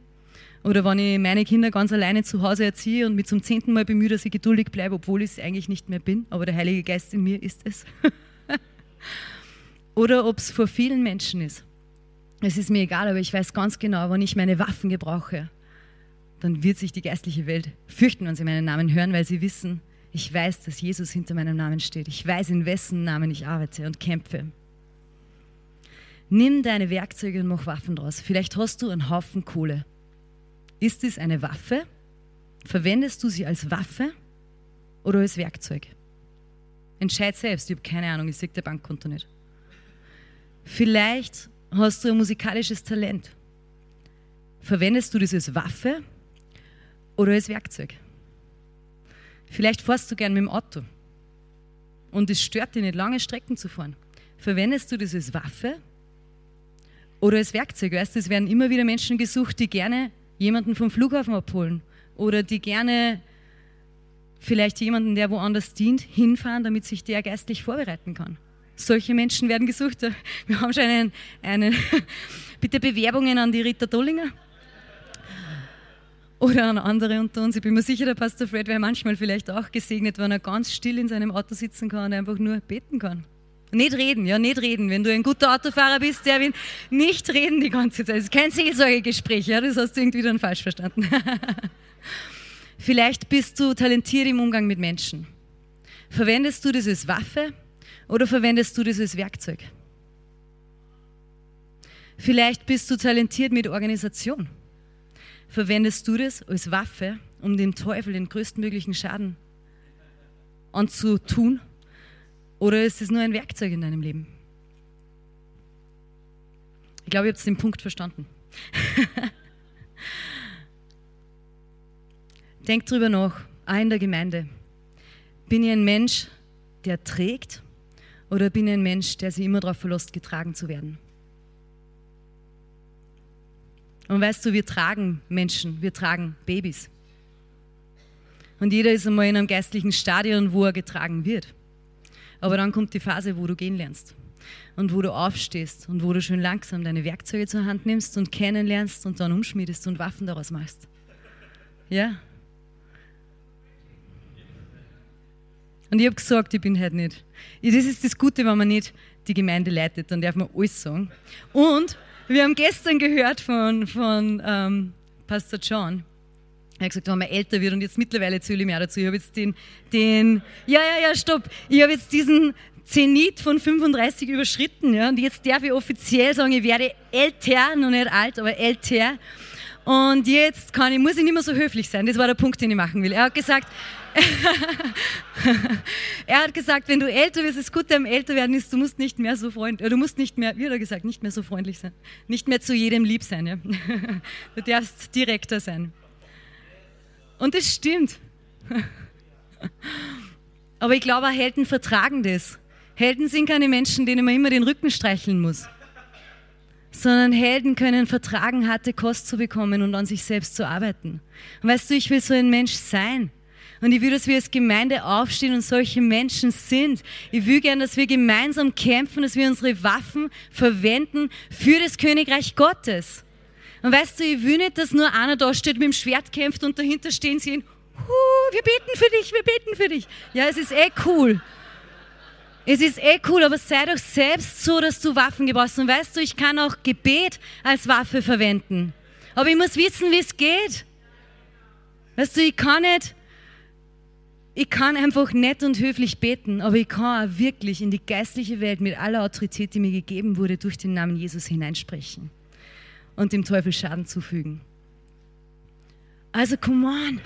oder 0.63 0.83
wenn 0.83 0.99
ich 0.99 1.19
meine 1.19 1.45
Kinder 1.45 1.71
ganz 1.71 1.93
alleine 1.93 2.23
zu 2.23 2.41
Hause 2.41 2.65
erziehe 2.65 3.05
und 3.05 3.15
mich 3.15 3.25
zum 3.25 3.43
zehnten 3.43 3.73
Mal 3.73 3.85
bemühe, 3.85 4.09
dass 4.09 4.25
ich 4.25 4.31
geduldig 4.31 4.71
bleibe, 4.71 4.95
obwohl 4.95 5.21
ich 5.21 5.31
es 5.31 5.39
eigentlich 5.39 5.69
nicht 5.69 5.89
mehr 5.89 5.99
bin, 5.99 6.25
aber 6.29 6.45
der 6.45 6.55
Heilige 6.55 6.83
Geist 6.83 7.13
in 7.13 7.23
mir 7.23 7.41
ist 7.41 7.61
es. 7.65 7.85
oder 9.95 10.25
ob 10.25 10.39
es 10.39 10.51
vor 10.51 10.67
vielen 10.67 11.03
Menschen 11.03 11.41
ist. 11.41 11.63
Es 12.41 12.57
ist 12.57 12.69
mir 12.69 12.81
egal, 12.81 13.07
aber 13.07 13.19
ich 13.19 13.33
weiß 13.33 13.53
ganz 13.53 13.79
genau, 13.79 14.09
wenn 14.09 14.21
ich 14.21 14.35
meine 14.35 14.59
Waffen 14.59 14.89
gebrauche, 14.89 15.49
dann 16.39 16.63
wird 16.63 16.77
sich 16.77 16.91
die 16.91 17.01
geistliche 17.01 17.47
Welt 17.47 17.69
fürchten, 17.87 18.25
wenn 18.25 18.35
sie 18.35 18.43
meinen 18.43 18.65
Namen 18.65 18.93
hören, 18.93 19.13
weil 19.13 19.25
sie 19.25 19.41
wissen, 19.41 19.81
ich 20.11 20.33
weiß, 20.33 20.61
dass 20.61 20.81
Jesus 20.81 21.11
hinter 21.11 21.33
meinem 21.33 21.57
Namen 21.57 21.79
steht. 21.79 22.07
Ich 22.07 22.25
weiß, 22.25 22.49
in 22.49 22.65
wessen 22.65 23.03
Namen 23.03 23.31
ich 23.31 23.47
arbeite 23.47 23.85
und 23.85 23.99
kämpfe. 23.99 24.45
Nimm 26.29 26.63
deine 26.63 26.89
Werkzeuge 26.89 27.41
und 27.41 27.47
mach 27.47 27.65
Waffen 27.65 27.95
draus. 27.95 28.19
Vielleicht 28.19 28.57
hast 28.57 28.81
du 28.81 28.89
einen 28.89 29.09
Haufen 29.09 29.45
Kohle 29.45 29.85
ist 30.79 31.03
es 31.03 31.17
eine 31.17 31.41
Waffe? 31.41 31.85
Verwendest 32.65 33.23
du 33.23 33.29
sie 33.29 33.45
als 33.45 33.69
Waffe 33.71 34.11
oder 35.03 35.19
als 35.19 35.37
Werkzeug? 35.37 35.87
Entscheid 36.99 37.35
selbst, 37.35 37.69
ich 37.69 37.75
habe 37.75 37.87
keine 37.87 38.07
Ahnung, 38.07 38.27
ich 38.27 38.37
sehe 38.37 38.49
dein 38.49 38.63
Bankkonto 38.63 39.07
nicht. 39.07 39.27
Vielleicht 40.63 41.49
hast 41.71 42.03
du 42.03 42.09
ein 42.09 42.17
musikalisches 42.17 42.83
Talent. 42.83 43.31
Verwendest 44.61 45.13
du 45.13 45.19
das 45.19 45.33
als 45.33 45.53
Waffe 45.53 46.01
oder 47.15 47.33
als 47.33 47.49
Werkzeug? 47.49 47.93
Vielleicht 49.47 49.81
fährst 49.81 50.09
du 50.09 50.15
gern 50.15 50.33
mit 50.33 50.41
dem 50.41 50.49
Auto 50.49 50.81
und 52.11 52.29
es 52.29 52.41
stört 52.41 52.75
dich 52.75 52.81
nicht, 52.81 52.95
lange 52.95 53.19
Strecken 53.19 53.57
zu 53.57 53.69
fahren. 53.69 53.95
Verwendest 54.37 54.91
du 54.91 54.97
das 54.97 55.13
als 55.13 55.33
Waffe 55.33 55.77
oder 57.19 57.37
als 57.37 57.53
Werkzeug? 57.53 57.93
Weißt 57.93 58.15
du, 58.15 58.19
es 58.19 58.29
werden 58.29 58.47
immer 58.47 58.69
wieder 58.69 58.83
Menschen 58.83 59.17
gesucht, 59.17 59.59
die 59.59 59.69
gerne 59.69 60.11
jemanden 60.37 60.75
vom 60.75 60.91
Flughafen 60.91 61.33
abholen 61.33 61.81
oder 62.15 62.43
die 62.43 62.59
gerne 62.59 63.21
vielleicht 64.39 64.79
jemanden, 64.79 65.15
der 65.15 65.29
woanders 65.29 65.73
dient, 65.73 66.01
hinfahren, 66.01 66.63
damit 66.63 66.85
sich 66.85 67.03
der 67.03 67.23
geistlich 67.23 67.63
vorbereiten 67.63 68.13
kann. 68.13 68.37
Solche 68.75 69.13
Menschen 69.13 69.49
werden 69.49 69.67
gesucht. 69.67 70.01
Wir 70.47 70.61
haben 70.61 70.73
schon 70.73 70.83
einen, 70.83 71.13
einen 71.41 71.75
bitte 72.59 72.79
Bewerbungen 72.79 73.37
an 73.37 73.51
die 73.51 73.61
Rita 73.61 73.85
Dollinger 73.85 74.31
oder 76.39 76.69
an 76.69 76.77
andere 76.77 77.19
unter 77.19 77.43
uns. 77.43 77.55
Ich 77.55 77.61
bin 77.61 77.73
mir 77.73 77.81
sicher, 77.81 78.05
der 78.05 78.15
Pastor 78.15 78.47
Fred 78.47 78.67
wäre 78.67 78.79
manchmal 78.79 79.15
vielleicht 79.15 79.49
auch 79.49 79.71
gesegnet, 79.71 80.17
wenn 80.17 80.31
er 80.31 80.39
ganz 80.39 80.73
still 80.73 80.99
in 80.99 81.07
seinem 81.07 81.31
Auto 81.31 81.55
sitzen 81.55 81.89
kann 81.89 82.05
und 82.05 82.13
einfach 82.13 82.37
nur 82.37 82.57
beten 82.59 82.99
kann. 82.99 83.25
Nicht 83.71 83.93
reden, 83.93 84.25
ja, 84.25 84.39
nicht 84.39 84.61
reden. 84.61 84.89
Wenn 84.89 85.03
du 85.03 85.11
ein 85.11 85.23
guter 85.23 85.53
Autofahrer 85.53 85.99
bist, 85.99 86.25
der 86.25 86.39
will 86.39 86.53
nicht 86.89 87.29
reden 87.33 87.61
die 87.61 87.69
ganze 87.69 88.05
Zeit. 88.05 88.17
Es 88.17 88.23
ist 88.25 88.31
kein 88.31 88.51
Seelsorgegespräch, 88.51 89.47
ja, 89.47 89.59
das 89.59 89.75
hast 89.75 89.97
du 89.97 90.01
irgendwie 90.01 90.21
dann 90.21 90.39
falsch 90.39 90.63
verstanden. 90.63 91.09
Vielleicht 92.77 93.29
bist 93.29 93.59
du 93.59 93.73
talentiert 93.73 94.27
im 94.27 94.39
Umgang 94.39 94.67
mit 94.67 94.79
Menschen. 94.79 95.27
Verwendest 96.09 96.63
du 96.63 96.71
das 96.71 96.87
als 96.87 97.07
Waffe 97.07 97.53
oder 98.07 98.27
verwendest 98.27 98.77
du 98.77 98.83
das 98.83 98.99
als 98.99 99.17
Werkzeug? 99.17 99.59
Vielleicht 102.17 102.65
bist 102.65 102.89
du 102.89 102.97
talentiert 102.97 103.51
mit 103.51 103.67
Organisation. 103.67 104.47
Verwendest 105.47 106.07
du 106.07 106.17
das 106.17 106.43
als 106.43 106.71
Waffe, 106.71 107.19
um 107.41 107.57
dem 107.57 107.75
Teufel 107.75 108.13
den 108.13 108.29
größtmöglichen 108.29 108.93
Schaden 108.93 109.35
anzutun? 110.71 111.59
Oder 112.59 112.83
ist 112.85 113.01
es 113.01 113.11
nur 113.11 113.21
ein 113.21 113.33
Werkzeug 113.33 113.71
in 113.71 113.81
deinem 113.81 114.01
Leben? 114.01 114.27
Ich 117.03 117.09
glaube, 117.11 117.27
ihr 117.27 117.33
habt 117.33 117.45
den 117.45 117.57
Punkt 117.57 117.81
verstanden. 117.81 118.25
Denk 122.67 122.85
drüber 122.85 123.09
nach, 123.09 123.41
auch 123.65 123.75
in 123.75 123.89
der 123.89 123.99
Gemeinde. 123.99 124.47
Bin 125.47 125.63
ich 125.63 125.71
ein 125.71 125.83
Mensch, 125.83 126.27
der 126.85 127.03
trägt 127.03 127.61
oder 128.29 128.49
bin 128.49 128.67
ich 128.67 128.73
ein 128.73 128.81
Mensch, 128.81 129.17
der 129.17 129.31
sich 129.31 129.45
immer 129.45 129.59
darauf 129.59 129.77
verlässt, 129.77 130.13
getragen 130.13 130.55
zu 130.55 130.67
werden? 130.67 130.97
Und 134.07 134.21
weißt 134.21 134.45
du, 134.45 134.53
wir 134.53 134.65
tragen 134.65 135.21
Menschen, 135.29 135.81
wir 135.81 135.93
tragen 135.93 136.35
Babys. 136.45 136.89
Und 138.59 138.71
jeder 138.71 138.91
ist 138.91 139.05
einmal 139.05 139.27
in 139.27 139.37
einem 139.37 139.47
geistlichen 139.47 139.91
Stadion, 139.91 140.53
wo 140.53 140.65
er 140.65 140.73
getragen 140.73 141.25
wird. 141.25 141.53
Aber 142.45 142.57
dann 142.57 142.71
kommt 142.71 142.93
die 142.93 142.99
Phase, 142.99 143.37
wo 143.37 143.47
du 143.47 143.55
gehen 143.55 143.75
lernst 143.75 144.13
und 144.75 144.93
wo 144.93 145.01
du 145.01 145.11
aufstehst 145.11 145.89
und 145.89 146.03
wo 146.03 146.13
du 146.13 146.21
schön 146.21 146.39
langsam 146.39 146.83
deine 146.83 147.03
Werkzeuge 147.03 147.47
zur 147.47 147.65
Hand 147.65 147.87
nimmst 147.87 148.17
und 148.17 148.31
kennenlernst 148.31 149.07
und 149.07 149.19
dann 149.19 149.31
umschmiedest 149.31 149.87
und 149.87 149.97
Waffen 149.97 150.27
daraus 150.27 150.51
machst. 150.51 150.87
Ja? 151.89 152.19
Und 155.89 155.99
ich 155.99 156.05
habe 156.05 156.15
gesagt, 156.15 156.53
ich 156.53 156.61
bin 156.61 156.79
halt 156.79 156.93
nicht. 156.93 157.25
Das 157.63 157.73
ist 157.73 158.03
das 158.03 158.15
Gute, 158.15 158.45
wenn 158.45 158.59
man 158.59 158.67
nicht 158.67 158.93
die 159.25 159.33
Gemeinde 159.33 159.71
leitet, 159.71 160.11
dann 160.11 160.21
darf 160.21 160.35
man 160.35 160.47
alles 160.55 160.79
sagen. 160.79 161.09
Und 161.51 161.97
wir 162.27 162.43
haben 162.43 162.53
gestern 162.53 162.99
gehört 162.99 163.41
von, 163.41 163.87
von 163.87 164.39
ähm, 164.45 164.93
Pastor 165.25 165.57
John, 165.57 166.03
er 166.77 166.85
hat 166.85 166.91
gesagt, 166.91 167.07
wenn 167.07 167.17
man 167.17 167.29
älter 167.29 167.61
wird 167.61 167.73
und 167.73 167.81
jetzt 167.81 167.97
mittlerweile 167.97 168.39
zähle 168.41 168.61
ich 168.61 168.65
mehr 168.65 168.79
dazu. 168.79 168.99
Ich 168.99 169.05
habe 169.05 169.15
jetzt 169.15 169.35
den, 169.35 169.55
den, 169.93 170.41
ja, 170.65 170.79
ja, 170.79 171.07
ja, 171.07 171.15
stopp. 171.15 171.43
Ich 171.69 171.81
habe 171.81 171.93
jetzt 171.93 172.11
diesen 172.11 172.53
Zenit 172.83 173.39
von 173.39 173.59
35 173.59 174.29
überschritten. 174.29 174.93
Ja? 174.93 175.09
Und 175.09 175.19
jetzt 175.19 175.45
darf 175.45 175.63
ich 175.63 175.71
offiziell 175.71 176.33
sagen, 176.33 176.51
ich 176.51 176.63
werde 176.63 176.93
älter, 177.11 177.75
noch 177.75 177.89
nicht 177.89 178.11
alt, 178.11 178.39
aber 178.39 178.57
älter. 178.57 179.17
Und 179.85 180.27
jetzt 180.27 180.73
kann 180.73 180.91
ich, 180.93 180.99
muss 180.99 181.17
ich 181.17 181.23
nicht 181.23 181.33
mehr 181.33 181.43
so 181.43 181.53
höflich 181.53 181.89
sein. 181.89 182.05
Das 182.05 182.17
war 182.17 182.27
der 182.27 182.33
Punkt, 182.33 182.59
den 182.59 182.71
ich 182.71 182.75
machen 182.75 183.03
will. 183.03 183.11
Er 183.11 183.23
hat 183.23 183.35
gesagt, 183.35 183.67
er 186.25 186.43
hat 186.43 186.53
gesagt, 186.53 186.87
wenn 186.87 186.99
du 186.99 187.11
älter 187.11 187.43
wirst, 187.43 187.57
das 187.57 187.71
Gute 187.71 187.95
am 187.95 188.05
Älterwerden 188.05 188.55
ist, 188.55 188.71
du 188.71 188.77
musst 188.77 188.97
nicht 188.97 189.19
mehr 189.19 189.35
so 189.35 189.51
freundlich, 189.51 189.89
du 189.89 189.97
musst 189.97 190.17
nicht 190.17 190.37
mehr, 190.37 190.55
wie 190.57 190.65
hat 190.65 190.71
er 190.71 190.79
gesagt, 190.79 191.05
nicht 191.05 191.21
mehr 191.21 191.31
so 191.31 191.43
freundlich 191.43 191.79
sein, 191.79 191.91
nicht 192.27 192.47
mehr 192.47 192.61
zu 192.61 192.73
jedem 192.73 193.03
lieb 193.03 193.23
sein. 193.23 193.45
Ja? 193.45 193.57
Du 194.55 194.61
darfst 194.61 195.13
direkter 195.13 195.59
sein. 195.59 195.91
Und 197.37 197.55
das 197.55 197.73
stimmt. 197.73 198.17
Aber 200.79 200.93
ich 200.93 201.01
glaube, 201.01 201.27
Helden 201.27 201.65
vertragen 201.65 202.23
das. 202.23 202.59
Helden 202.95 203.27
sind 203.27 203.47
keine 203.47 203.67
Menschen, 203.67 204.05
denen 204.05 204.25
man 204.25 204.35
immer 204.35 204.49
den 204.49 204.63
Rücken 204.63 204.89
streicheln 204.89 205.39
muss 205.39 205.67
sondern 206.95 207.31
Helden 207.31 207.75
können 207.75 208.07
vertragen, 208.07 208.67
harte 208.67 208.93
Kost 208.93 209.27
zu 209.27 209.37
bekommen 209.37 209.81
und 209.81 209.93
an 209.95 210.05
sich 210.05 210.23
selbst 210.23 210.55
zu 210.55 210.67
arbeiten. 210.67 211.21
Und 211.61 211.69
weißt 211.69 211.89
du, 211.89 211.95
ich 211.95 212.09
will 212.09 212.21
so 212.21 212.33
ein 212.33 212.49
Mensch 212.49 212.73
sein. 212.73 213.31
Und 213.81 213.91
ich 213.91 214.01
will, 214.01 214.11
dass 214.11 214.25
wir 214.25 214.35
als 214.35 214.49
Gemeinde 214.49 215.03
aufstehen 215.03 215.53
und 215.53 215.61
solche 215.61 216.01
Menschen 216.01 216.51
sind. 216.51 217.03
Ich 217.31 217.45
will 217.45 217.59
gern, 217.59 217.79
dass 217.79 217.97
wir 217.97 218.07
gemeinsam 218.07 218.73
kämpfen, 218.73 219.21
dass 219.21 219.35
wir 219.35 219.47
unsere 219.47 219.83
Waffen 219.83 220.29
verwenden 220.49 221.29
für 221.51 221.77
das 221.79 221.97
Königreich 221.97 222.55
Gottes. 222.55 223.25
Und 223.85 223.91
weißt 223.91 224.19
du, 224.19 224.23
ich 224.23 224.41
will 224.41 224.57
nicht, 224.57 224.79
dass 224.79 224.93
nur 224.93 225.13
einer 225.13 225.35
da 225.35 225.53
steht, 225.53 225.75
mit 225.75 225.83
dem 225.83 225.93
Schwert 225.93 226.31
kämpft 226.31 226.63
und 226.63 226.79
dahinter 226.79 227.11
stehen 227.11 227.37
sie, 227.37 227.51
wir 227.51 228.61
beten 228.63 228.95
für 228.95 229.09
dich, 229.11 229.31
wir 229.31 229.43
beten 229.43 229.75
für 229.75 229.87
dich. 229.87 230.07
Ja, 230.33 230.47
es 230.49 230.57
ist 230.57 230.71
eh 230.71 230.89
cool. 231.05 231.39
Es 232.65 232.81
ist 232.81 232.97
eh 232.97 233.19
cool, 233.29 233.43
aber 233.43 233.59
sei 233.59 233.85
doch 233.85 233.99
selbst 233.99 234.63
so, 234.63 234.81
dass 234.81 234.99
du 235.01 235.15
Waffen 235.15 235.45
gebrauchst. 235.45 235.77
Und 235.77 235.87
weißt 235.87 236.17
du, 236.17 236.21
ich 236.21 236.35
kann 236.35 236.57
auch 236.57 236.77
Gebet 236.81 237.39
als 237.61 237.87
Waffe 237.87 238.23
verwenden. 238.23 238.91
Aber 239.35 239.49
ich 239.49 239.55
muss 239.55 239.75
wissen, 239.75 240.09
wie 240.09 240.17
es 240.17 240.35
geht. 240.35 240.83
Weißt 242.15 242.37
du, 242.37 242.41
ich 242.41 242.55
kann 242.55 242.81
nicht, 242.81 243.13
ich 244.55 244.67
kann 244.71 244.97
einfach 244.97 245.31
nett 245.31 245.61
und 245.61 245.77
höflich 245.77 246.17
beten, 246.17 246.61
aber 246.61 246.77
ich 246.77 246.87
kann 246.87 247.29
auch 247.29 247.37
wirklich 247.37 247.83
in 247.83 247.91
die 247.91 248.03
geistliche 248.03 248.59
Welt 248.61 248.81
mit 248.81 248.97
aller 248.97 249.21
Autorität, 249.21 249.75
die 249.75 249.79
mir 249.79 249.91
gegeben 249.91 250.37
wurde, 250.37 250.57
durch 250.57 250.75
den 250.75 250.95
Namen 250.95 251.17
Jesus 251.17 251.45
hineinsprechen 251.45 252.31
und 253.15 253.33
dem 253.33 253.43
Teufel 253.43 253.71
Schaden 253.71 254.05
zufügen. 254.05 254.61
Also, 256.31 256.57
come 256.57 256.87
on. 256.87 257.21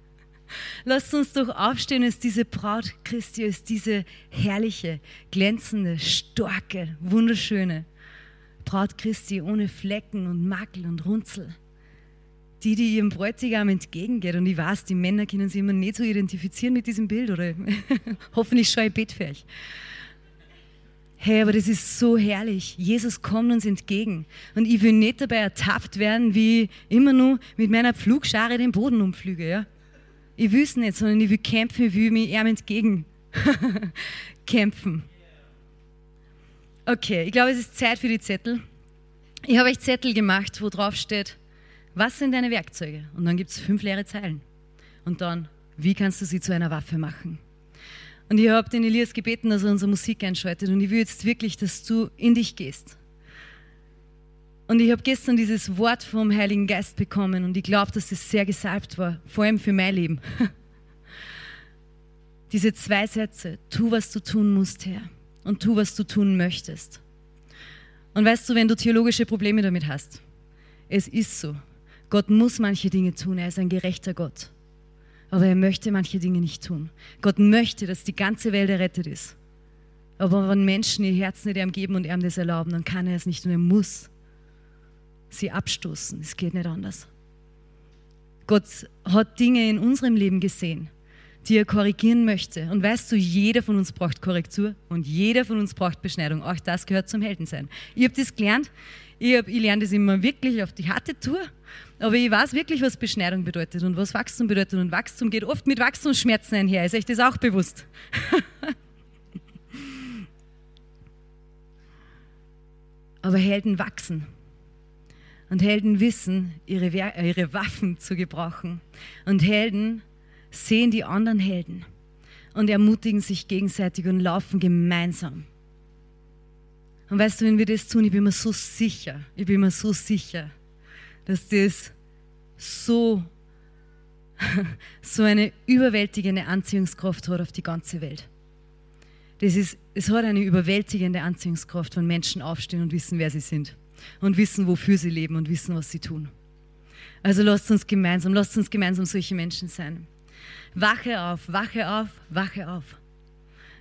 Lasst 0.84 1.12
uns 1.12 1.32
doch 1.32 1.48
aufstehen 1.48 2.02
als 2.02 2.18
diese 2.18 2.44
Braut 2.44 2.94
Christi, 3.04 3.44
als 3.44 3.62
diese 3.62 4.04
herrliche, 4.30 5.00
glänzende, 5.30 5.98
starke, 5.98 6.96
wunderschöne 7.00 7.84
Braut 8.64 8.98
Christi 8.98 9.40
ohne 9.40 9.68
Flecken 9.68 10.26
und 10.26 10.46
Makel 10.46 10.86
und 10.86 11.06
Runzel. 11.06 11.54
Die, 12.64 12.74
die 12.74 12.96
ihrem 12.96 13.10
Bräutigam 13.10 13.68
entgegengeht. 13.68 14.34
Und 14.34 14.46
ich 14.46 14.56
weiß, 14.56 14.84
die 14.84 14.94
Männer 14.94 15.26
können 15.26 15.48
sich 15.48 15.60
immer 15.60 15.72
nicht 15.72 15.96
so 15.96 16.02
identifizieren 16.02 16.74
mit 16.74 16.86
diesem 16.86 17.06
Bild 17.06 17.30
oder 17.30 17.54
hoffentlich 18.34 18.68
schon 18.68 18.84
ein 18.84 18.92
Bett 18.92 19.12
für 19.12 19.26
euch. 19.26 19.44
Hey, 21.16 21.42
aber 21.42 21.52
das 21.52 21.66
ist 21.66 21.98
so 21.98 22.16
herrlich. 22.16 22.76
Jesus 22.78 23.22
kommt 23.22 23.50
uns 23.50 23.64
entgegen. 23.64 24.26
Und 24.54 24.66
ich 24.66 24.82
will 24.82 24.92
nicht 24.92 25.20
dabei 25.20 25.36
ertappt 25.36 25.98
werden, 25.98 26.34
wie 26.34 26.62
ich 26.62 26.70
immer 26.88 27.12
nur 27.12 27.38
mit 27.56 27.70
meiner 27.70 27.94
Pflugschare 27.94 28.58
den 28.58 28.72
Boden 28.72 29.00
umflüge. 29.00 29.48
Ja? 29.48 29.66
Ich 30.36 30.52
will 30.52 30.62
es 30.62 30.76
nicht, 30.76 30.96
sondern 30.96 31.20
ich 31.20 31.30
will 31.30 31.38
kämpfen, 31.38 31.86
ich 31.86 31.94
will 31.94 32.10
mich 32.10 32.30
ihm 32.30 32.46
entgegen 32.46 33.04
kämpfen. 34.46 35.02
Okay, 36.84 37.24
ich 37.24 37.32
glaube, 37.32 37.50
es 37.50 37.58
ist 37.58 37.76
Zeit 37.76 37.98
für 37.98 38.08
die 38.08 38.20
Zettel. 38.20 38.60
Ich 39.46 39.58
habe 39.58 39.68
euch 39.68 39.78
Zettel 39.80 40.14
gemacht, 40.14 40.60
wo 40.60 40.68
drauf 40.68 40.94
steht, 40.94 41.36
was 41.94 42.18
sind 42.18 42.32
deine 42.32 42.50
Werkzeuge? 42.50 43.08
Und 43.16 43.24
dann 43.24 43.36
gibt 43.36 43.50
es 43.50 43.58
fünf 43.58 43.82
leere 43.82 44.04
Zeilen. 44.04 44.40
Und 45.04 45.20
dann, 45.20 45.48
wie 45.76 45.94
kannst 45.94 46.20
du 46.20 46.26
sie 46.26 46.40
zu 46.40 46.52
einer 46.52 46.70
Waffe 46.70 46.98
machen? 46.98 47.38
Und 48.28 48.38
ich 48.38 48.48
habe 48.48 48.68
den 48.68 48.84
Elias 48.84 49.12
gebeten, 49.12 49.50
dass 49.50 49.62
er 49.62 49.70
unsere 49.70 49.88
Musik 49.88 50.24
einschaltet. 50.24 50.68
Und 50.68 50.80
ich 50.80 50.90
will 50.90 50.98
jetzt 50.98 51.24
wirklich, 51.24 51.56
dass 51.56 51.84
du 51.84 52.10
in 52.16 52.34
dich 52.34 52.56
gehst. 52.56 52.96
Und 54.68 54.80
ich 54.80 54.90
habe 54.90 55.02
gestern 55.02 55.36
dieses 55.36 55.76
Wort 55.78 56.02
vom 56.02 56.32
Heiligen 56.32 56.66
Geist 56.66 56.96
bekommen 56.96 57.44
und 57.44 57.56
ich 57.56 57.62
glaube, 57.62 57.92
dass 57.92 58.08
das 58.08 58.28
sehr 58.28 58.44
gesalbt 58.44 58.98
war, 58.98 59.20
vor 59.26 59.44
allem 59.44 59.60
für 59.60 59.72
mein 59.72 59.94
Leben. 59.94 60.20
Diese 62.52 62.74
zwei 62.74 63.06
Sätze, 63.06 63.58
tu, 63.70 63.92
was 63.92 64.10
du 64.10 64.20
tun 64.20 64.52
musst, 64.52 64.86
Herr, 64.86 65.02
und 65.44 65.62
tu, 65.62 65.76
was 65.76 65.94
du 65.94 66.02
tun 66.02 66.36
möchtest. 66.36 67.00
Und 68.14 68.24
weißt 68.24 68.48
du, 68.48 68.54
wenn 68.56 68.66
du 68.66 68.74
theologische 68.74 69.24
Probleme 69.24 69.62
damit 69.62 69.86
hast, 69.86 70.20
es 70.88 71.06
ist 71.06 71.40
so. 71.40 71.54
Gott 72.10 72.30
muss 72.30 72.58
manche 72.58 72.90
Dinge 72.90 73.14
tun, 73.14 73.38
er 73.38 73.48
ist 73.48 73.58
ein 73.58 73.68
gerechter 73.68 74.14
Gott. 74.14 74.50
Aber 75.30 75.46
er 75.46 75.56
möchte 75.56 75.90
manche 75.90 76.18
Dinge 76.18 76.40
nicht 76.40 76.64
tun. 76.64 76.90
Gott 77.20 77.38
möchte, 77.38 77.86
dass 77.86 78.04
die 78.04 78.14
ganze 78.14 78.52
Welt 78.52 78.70
errettet 78.70 79.06
ist. 79.06 79.36
Aber 80.18 80.48
wenn 80.48 80.64
Menschen 80.64 81.04
ihr 81.04 81.12
Herz 81.12 81.44
nicht 81.44 81.56
ihm 81.56 81.72
geben 81.72 81.94
und 81.94 82.06
ihm 82.06 82.20
das 82.20 82.38
erlauben, 82.38 82.70
dann 82.70 82.84
kann 82.84 83.06
er 83.06 83.16
es 83.16 83.26
nicht 83.26 83.44
und 83.44 83.50
er 83.50 83.58
muss 83.58 84.08
sie 85.28 85.50
abstoßen. 85.50 86.20
Es 86.20 86.36
geht 86.36 86.54
nicht 86.54 86.66
anders. 86.66 87.06
Gott 88.46 88.64
hat 89.04 89.38
Dinge 89.38 89.68
in 89.68 89.78
unserem 89.78 90.14
Leben 90.14 90.40
gesehen, 90.40 90.88
die 91.48 91.56
er 91.56 91.64
korrigieren 91.64 92.24
möchte. 92.24 92.70
Und 92.70 92.82
weißt 92.82 93.10
du, 93.10 93.16
jeder 93.16 93.62
von 93.62 93.76
uns 93.76 93.92
braucht 93.92 94.22
Korrektur 94.22 94.74
und 94.88 95.06
jeder 95.06 95.44
von 95.44 95.58
uns 95.58 95.74
braucht 95.74 96.00
Beschneidung. 96.00 96.42
Auch 96.42 96.60
das 96.60 96.86
gehört 96.86 97.08
zum 97.08 97.22
Heldensein. 97.22 97.68
Ich 97.94 98.04
habe 98.04 98.14
das 98.14 98.34
gelernt. 98.34 98.70
Ich, 99.18 99.34
ich 99.34 99.60
lerne 99.60 99.82
das 99.82 99.92
immer 99.92 100.22
wirklich 100.22 100.62
auf 100.62 100.72
die 100.72 100.88
harte 100.88 101.18
Tour. 101.18 101.40
Aber 101.98 102.14
ich 102.14 102.30
weiß 102.30 102.52
wirklich, 102.52 102.82
was 102.82 102.98
Beschneidung 102.98 103.44
bedeutet 103.44 103.82
und 103.82 103.96
was 103.96 104.12
Wachstum 104.12 104.46
bedeutet. 104.48 104.78
Und 104.78 104.92
Wachstum 104.92 105.30
geht 105.30 105.44
oft 105.44 105.66
mit 105.66 105.78
Wachstumsschmerzen 105.78 106.56
einher. 106.58 106.84
Ist 106.84 106.94
euch 106.94 107.06
das 107.06 107.18
auch 107.20 107.38
bewusst? 107.38 107.86
Aber 113.22 113.38
Helden 113.38 113.78
wachsen. 113.78 114.26
Und 115.48 115.62
Helden 115.62 116.00
wissen, 116.00 116.54
ihre, 116.66 116.88
ihre 116.88 117.52
Waffen 117.54 117.98
zu 117.98 118.14
gebrauchen. 118.14 118.82
Und 119.24 119.42
Helden 119.42 120.02
sehen 120.50 120.90
die 120.90 121.04
anderen 121.04 121.38
Helden 121.38 121.86
und 122.54 122.68
ermutigen 122.68 123.20
sich 123.20 123.48
gegenseitig 123.48 124.06
und 124.06 124.20
laufen 124.20 124.60
gemeinsam. 124.60 125.44
Und 127.08 127.18
weißt 127.18 127.40
du, 127.40 127.44
wenn 127.46 127.58
wir 127.58 127.66
das 127.66 127.86
tun, 127.86 128.04
ich 128.04 128.10
bin 128.10 128.24
mir 128.24 128.32
so 128.32 128.52
sicher, 128.52 129.20
ich 129.36 129.46
bin 129.46 129.60
mir 129.60 129.70
so 129.70 129.92
sicher, 129.92 130.50
dass 131.26 131.48
das 131.48 131.92
so, 132.56 133.22
so 135.02 135.22
eine 135.22 135.52
überwältigende 135.66 136.46
Anziehungskraft 136.46 137.28
hat 137.28 137.40
auf 137.40 137.52
die 137.52 137.62
ganze 137.62 138.00
Welt. 138.00 138.28
Das 139.40 139.54
ist, 139.54 139.76
es 139.94 140.08
hat 140.08 140.24
eine 140.24 140.40
überwältigende 140.40 141.20
Anziehungskraft, 141.20 141.96
wenn 141.96 142.06
Menschen 142.06 142.40
aufstehen 142.40 142.80
und 142.80 142.92
wissen, 142.92 143.18
wer 143.18 143.30
sie 143.30 143.40
sind 143.40 143.76
und 144.20 144.36
wissen, 144.36 144.66
wofür 144.66 144.96
sie 144.96 145.10
leben 145.10 145.36
und 145.36 145.50
wissen, 145.50 145.74
was 145.74 145.90
sie 145.90 145.98
tun. 145.98 146.30
Also 147.22 147.42
lasst 147.42 147.70
uns 147.70 147.86
gemeinsam, 147.86 148.32
lasst 148.32 148.56
uns 148.56 148.70
gemeinsam 148.70 149.04
solche 149.04 149.34
Menschen 149.34 149.68
sein. 149.68 150.06
Wache 150.74 151.20
auf, 151.20 151.40
wache 151.52 151.88
auf, 151.88 152.08
wache 152.30 152.68
auf. 152.68 152.84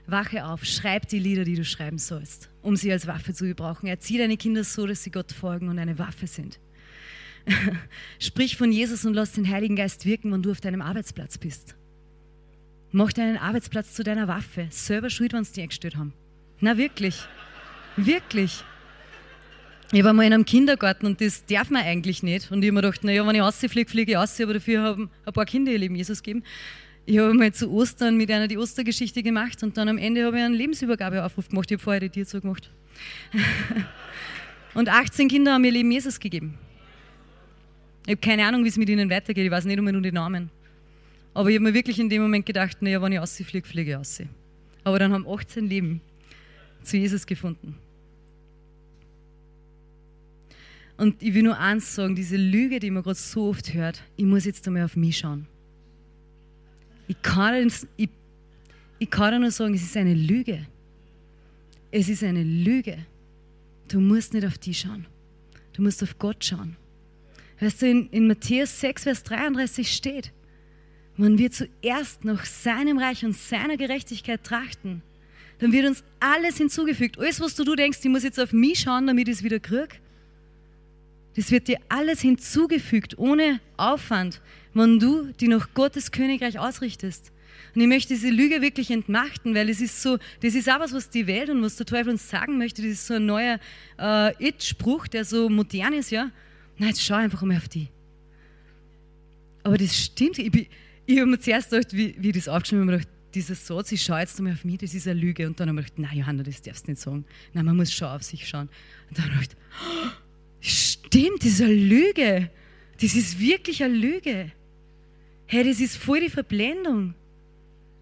Wache 0.08 0.46
auf, 0.46 0.64
schreib 0.66 1.08
die 1.08 1.20
Lieder, 1.20 1.44
die 1.44 1.56
du 1.56 1.66
schreiben 1.66 1.98
sollst, 1.98 2.50
um 2.62 2.76
sie 2.76 2.92
als 2.92 3.08
Waffe 3.08 3.34
zu 3.34 3.46
gebrauchen. 3.46 3.88
Erzieh 3.88 4.18
deine 4.18 4.38
Kinder 4.38 4.64
so, 4.64 4.86
dass 4.86 5.04
sie 5.04 5.12
Gott 5.12 5.32
folgen 5.32 5.68
und 5.68 5.80
eine 5.80 5.98
Waffe 5.98 6.28
sind. 6.28 6.60
Sprich 8.20 8.58
von 8.58 8.72
Jesus 8.72 9.06
und 9.06 9.14
lass 9.14 9.34
den 9.34 9.50
Heiligen 9.50 9.76
Geist 9.76 10.06
wirken, 10.06 10.32
wenn 10.32 10.42
du 10.42 10.52
auf 10.52 10.62
deinem 10.62 10.82
Arbeitsplatz 10.82 11.38
bist. 11.38 11.76
Mach 12.92 13.12
deinen 13.12 13.38
Arbeitsplatz 13.38 13.94
zu 13.94 14.04
deiner 14.04 14.28
Waffe. 14.28 14.68
Selber 14.70 15.10
schuld, 15.10 15.34
wenn 15.34 15.44
sie 15.44 15.54
dir 15.54 15.64
eingestellt 15.64 15.98
haben. 15.98 16.14
Na 16.62 16.78
wirklich. 16.78 17.22
Wirklich. 17.98 18.64
Ich 19.92 20.04
war 20.04 20.14
mal 20.14 20.24
in 20.24 20.34
einem 20.34 20.46
Kindergarten 20.46 21.06
und 21.06 21.22
das 21.22 21.46
darf 21.46 21.70
man 21.70 21.84
eigentlich 21.84 22.24
nicht. 22.24 22.52
Und 22.52 22.64
ich 22.64 22.70
habe 22.70 22.76
mir 22.76 22.82
gedacht, 22.82 23.04
naja, 23.04 23.26
wenn 23.28 23.36
ich 23.36 23.42
rausfliege, 23.42 23.90
fliege 23.90 24.14
ich 24.14 24.18
raus, 24.18 24.40
aber 24.42 24.54
dafür 24.54 24.82
haben 24.82 25.10
ein 25.26 25.34
paar 25.34 25.46
Kinder 25.46 25.72
ihr 25.72 25.78
Leben 25.78 25.96
Jesus 25.96 26.24
gegeben. 26.24 26.44
Ich 27.06 27.20
habe 27.20 27.34
mal 27.36 27.54
zu 27.54 27.70
Ostern 27.70 28.18
mit 28.18 28.32
einer 28.32 28.48
die 28.48 28.58
Ostergeschichte 28.58 29.22
gemacht 29.22 29.62
und 29.62 29.78
dann 29.78 29.90
am 29.90 30.00
Ende 30.00 30.26
habe 30.26 30.38
ich 30.38 30.44
einen 30.44 30.56
Lebensübergabeaufruf 30.56 31.50
gemacht. 31.50 31.70
Ich 31.70 31.76
habe 31.76 31.84
vorher 31.84 32.00
die 32.00 32.10
Tier 32.10 32.26
so 32.26 32.42
gemacht. 32.42 32.72
und 34.74 34.90
18 34.90 35.28
Kinder 35.28 35.54
haben 35.54 35.64
ihr 35.66 35.72
Leben 35.72 35.92
Jesus 35.92 36.20
gegeben. 36.20 36.58
Ich 38.06 38.12
habe 38.12 38.22
keine 38.22 38.46
Ahnung, 38.46 38.64
wie 38.64 38.70
es 38.70 38.78
mit 38.78 38.90
ihnen 38.90 39.10
weitergeht. 39.10 39.46
Ich 39.46 39.52
weiß 39.52 39.66
nicht 39.66 39.82
nur 39.82 40.02
die 40.02 40.12
Namen. 40.12 40.52
Aber 41.34 41.50
ich 41.50 41.56
habe 41.56 41.66
mir 41.66 41.74
wirklich 41.74 42.00
in 42.00 42.10
dem 42.10 42.22
Moment 42.22 42.46
gedacht, 42.46 42.82
naja, 42.82 43.02
wenn 43.02 43.12
ich 43.12 43.20
rausfliege, 43.20 43.68
fliege 43.68 43.92
ich 43.92 43.98
raus. 43.98 44.22
Aber 44.84 45.00
dann 45.00 45.12
haben 45.12 45.28
18 45.28 45.68
Leben 45.68 46.02
zu 46.84 46.98
Jesus 46.98 47.26
gefunden. 47.26 47.76
Und 50.98 51.22
ich 51.22 51.34
will 51.34 51.44
nur 51.44 51.60
eins 51.60 51.96
sagen, 51.96 52.16
diese 52.16 52.38
Lüge, 52.38 52.80
die 52.80 52.90
man 52.90 53.04
gerade 53.04 53.18
so 53.18 53.50
oft 53.50 53.74
hört, 53.74 54.02
ich 54.16 54.26
muss 54.26 54.46
jetzt 54.46 54.66
einmal 54.68 54.84
auf 54.84 54.96
mich 54.96 55.18
schauen. 55.18 55.48
Ich 57.08 57.22
kann, 57.22 57.72
ich, 57.98 58.10
ich 59.00 59.10
kann 59.10 59.42
nur 59.42 59.52
sagen, 59.52 59.74
es 59.74 59.84
ist 59.84 59.98
eine 59.98 60.14
Lüge. 60.14 60.66
Es 61.92 62.08
ist 62.08 62.24
eine 62.24 62.44
Lüge. 62.44 62.98
Du 63.90 64.00
musst 64.00 64.34
nicht 64.34 64.46
auf 64.46 64.58
die 64.58 64.74
schauen. 64.74 65.06
Du 65.74 65.82
musst 65.82 66.02
auf 66.02 66.18
Gott 66.18 66.44
schauen. 66.44 66.78
Weißt 67.60 67.82
du, 67.82 67.90
in, 67.90 68.10
in 68.10 68.28
Matthäus 68.28 68.80
6, 68.80 69.04
Vers 69.04 69.24
33 69.24 69.92
steht, 69.92 70.32
wenn 71.18 71.38
wir 71.38 71.52
zuerst 71.52 72.26
nach 72.26 72.46
seinem 72.46 72.98
Reich 72.98 73.24
und 73.24 73.36
seiner 73.36 73.78
Gerechtigkeit 73.78 74.44
trachten, 74.44 75.02
dann 75.60 75.72
wird 75.72 75.88
uns 75.88 76.04
alles 76.20 76.58
hinzugefügt. 76.58 77.18
Alles, 77.18 77.40
was 77.40 77.56
du, 77.56 77.76
denkst, 77.76 78.00
ich 78.02 78.10
muss 78.10 78.24
jetzt 78.24 78.40
auf 78.40 78.52
mich 78.52 78.82
schauen, 78.82 79.08
damit 79.08 79.30
ich 79.30 79.36
es 79.36 79.44
wieder 79.44 79.60
kriege, 79.60 79.96
das 81.36 81.52
wird 81.52 81.68
dir 81.68 81.80
alles 81.90 82.22
hinzugefügt, 82.22 83.18
ohne 83.18 83.60
Aufwand, 83.76 84.42
wenn 84.74 85.00
du 85.00 85.34
die 85.40 85.50
nach 85.50 85.74
Gottes 85.74 86.12
Königreich 86.12 86.60
ausrichtest. 86.60 87.32
Und 87.74 87.82
ich 87.82 87.88
möchte 87.88 88.14
diese 88.14 88.30
Lüge 88.30 88.62
wirklich 88.62 88.90
entmachten, 88.90 89.54
weil 89.54 89.70
es 89.70 89.82
ist 89.82 90.02
so, 90.02 90.18
das 90.42 90.56
ist 90.56 90.70
auch 90.70 90.80
was, 90.80 90.94
was 90.94 91.10
die 91.10 91.28
Welt 91.28 91.50
und 91.50 91.62
was 91.62 91.76
der 91.76 91.86
Teufel 91.86 92.12
uns 92.12 92.30
sagen 92.30 92.58
möchte. 92.58 92.82
Das 92.82 92.92
ist 92.92 93.08
so 93.08 93.16
ein 93.16 93.26
neuer 93.26 93.60
äh, 94.00 94.48
It-Spruch, 94.48 95.08
der 95.08 95.26
so 95.26 95.50
modern 95.50 95.94
ist, 95.94 96.10
ja. 96.10 96.32
Nein, 96.78 96.90
jetzt 96.90 97.02
schau 97.02 97.16
einfach 97.16 97.42
mal 97.42 97.58
auf 97.58 97.70
die. 97.70 97.88
Aber 99.64 99.78
das 99.78 99.98
stimmt. 99.98 100.38
Ich, 100.38 100.70
ich 101.06 101.20
habe 101.20 101.30
mir 101.30 101.40
zuerst 101.40 101.70
gedacht, 101.70 101.94
wie, 101.94 102.16
wie 102.20 102.30
ich 102.30 102.36
das 102.36 102.48
aufgeschrieben 102.48 102.92
habe, 102.92 103.04
dieser 103.34 103.56
Satz, 103.56 103.92
ich 103.92 104.02
schaue 104.02 104.20
jetzt 104.20 104.38
einmal 104.38 104.54
auf 104.54 104.64
mich, 104.64 104.78
das 104.78 104.94
ist 104.94 105.08
eine 105.08 105.20
Lüge. 105.20 105.48
Und 105.48 105.60
dann 105.60 105.70
habe 105.70 105.82
ich 105.82 105.88
gedacht, 105.88 106.00
nein, 106.00 106.20
Johanna, 106.20 106.44
das 106.44 106.62
darfst 106.62 106.88
du 106.88 106.92
nicht 106.92 107.02
sagen. 107.02 107.26
Nein, 107.54 107.66
man 107.66 107.76
muss 107.76 107.92
schon 107.92 108.08
auf 108.08 108.24
sich 108.24 108.48
schauen. 108.48 108.70
Und 109.10 109.18
dann 109.18 109.26
habe 109.26 109.42
ich 109.42 109.50
gedacht, 109.50 109.64
oh, 109.82 110.10
stimmt, 110.62 111.40
das 111.40 111.52
ist 111.52 111.62
eine 111.62 111.74
Lüge. 111.74 112.50
Das 113.02 113.16
ist 113.16 113.40
wirklich 113.40 113.84
eine 113.84 113.94
Lüge. 113.94 114.52
Hey, 115.48 115.64
das 115.68 115.80
ist 115.80 115.98
voll 115.98 116.22
die 116.22 116.30
Verblendung. 116.30 117.14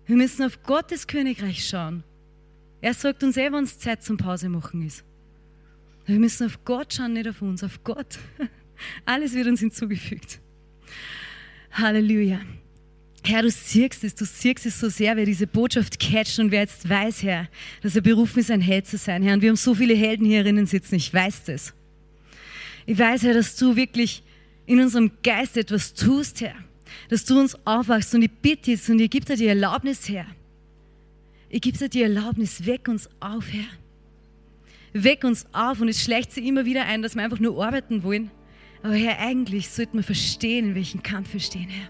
Wir 0.05 0.15
müssen 0.15 0.43
auf 0.43 0.61
Gottes 0.63 1.07
Königreich 1.07 1.67
schauen. 1.67 2.03
Er 2.81 2.93
sagt 2.93 3.23
uns 3.23 3.37
eh, 3.37 3.51
wenn 3.51 3.63
es 3.63 3.79
Zeit 3.79 4.03
zum 4.03 4.17
Pause 4.17 4.49
machen 4.49 4.85
ist. 4.85 5.03
Wir 6.05 6.19
müssen 6.19 6.45
auf 6.47 6.63
Gott 6.65 6.93
schauen, 6.93 7.13
nicht 7.13 7.27
auf 7.27 7.41
uns, 7.41 7.63
auf 7.63 7.83
Gott. 7.83 8.19
Alles 9.05 9.33
wird 9.33 9.47
uns 9.47 9.59
hinzugefügt. 9.59 10.39
Halleluja. 11.71 12.39
Herr, 13.25 13.41
du 13.41 13.49
siehst 13.49 14.03
es, 14.03 14.15
du 14.15 14.25
siehst 14.25 14.65
es 14.65 14.79
so 14.79 14.89
sehr, 14.89 15.15
wer 15.15 15.25
diese 15.25 15.47
Botschaft 15.47 15.97
catcht 15.97 16.39
und 16.39 16.51
wer 16.51 16.61
jetzt 16.61 16.87
weiß, 16.87 17.23
Herr, 17.23 17.47
dass 17.81 17.95
er 17.95 18.01
berufen 18.01 18.39
ist, 18.39 18.51
ein 18.51 18.59
Held 18.59 18.85
zu 18.85 18.97
sein, 18.97 19.23
Herr. 19.23 19.33
Und 19.35 19.41
wir 19.41 19.49
haben 19.49 19.55
so 19.55 19.73
viele 19.73 19.93
Helden 19.93 20.25
hier 20.25 20.43
drinnen 20.43 20.65
sitzen, 20.65 20.95
ich 20.95 21.13
weiß 21.13 21.45
das. 21.45 21.73
Ich 22.85 22.99
weiß, 22.99 23.23
Herr, 23.23 23.33
dass 23.33 23.55
du 23.55 23.77
wirklich 23.77 24.23
in 24.65 24.81
unserem 24.81 25.11
Geist 25.23 25.55
etwas 25.55 25.93
tust, 25.93 26.41
Herr. 26.41 26.55
Dass 27.09 27.23
du 27.23 27.39
uns 27.39 27.55
aufwachst 27.65 28.13
und 28.13 28.23
ich 28.23 28.31
bitte 28.31 28.71
jetzt 28.71 28.89
und 28.89 28.99
ich 28.99 29.09
gebe 29.09 29.25
dir 29.25 29.37
die 29.37 29.47
Erlaubnis, 29.47 30.09
Herr. 30.09 30.25
Ich 31.49 31.61
gebe 31.61 31.77
dir 31.77 31.87
die 31.87 32.01
Erlaubnis, 32.01 32.65
weck 32.65 32.89
uns 32.89 33.09
auf, 33.21 33.51
Herr. 33.53 33.65
Weck 34.91 35.23
uns 35.23 35.45
auf 35.53 35.79
und 35.79 35.87
es 35.87 36.03
schlägt 36.03 36.33
sich 36.33 36.45
immer 36.45 36.65
wieder 36.65 36.85
ein, 36.85 37.01
dass 37.01 37.15
wir 37.15 37.23
einfach 37.23 37.39
nur 37.39 37.65
arbeiten 37.65 38.03
wollen. 38.03 38.31
Aber 38.83 38.95
Herr, 38.95 39.19
eigentlich 39.19 39.69
sollten 39.69 39.97
wir 39.97 40.03
verstehen, 40.03 40.69
in 40.69 40.75
welchem 40.75 41.01
Kampf 41.01 41.33
wir 41.33 41.39
stehen, 41.39 41.69
Herr. 41.69 41.89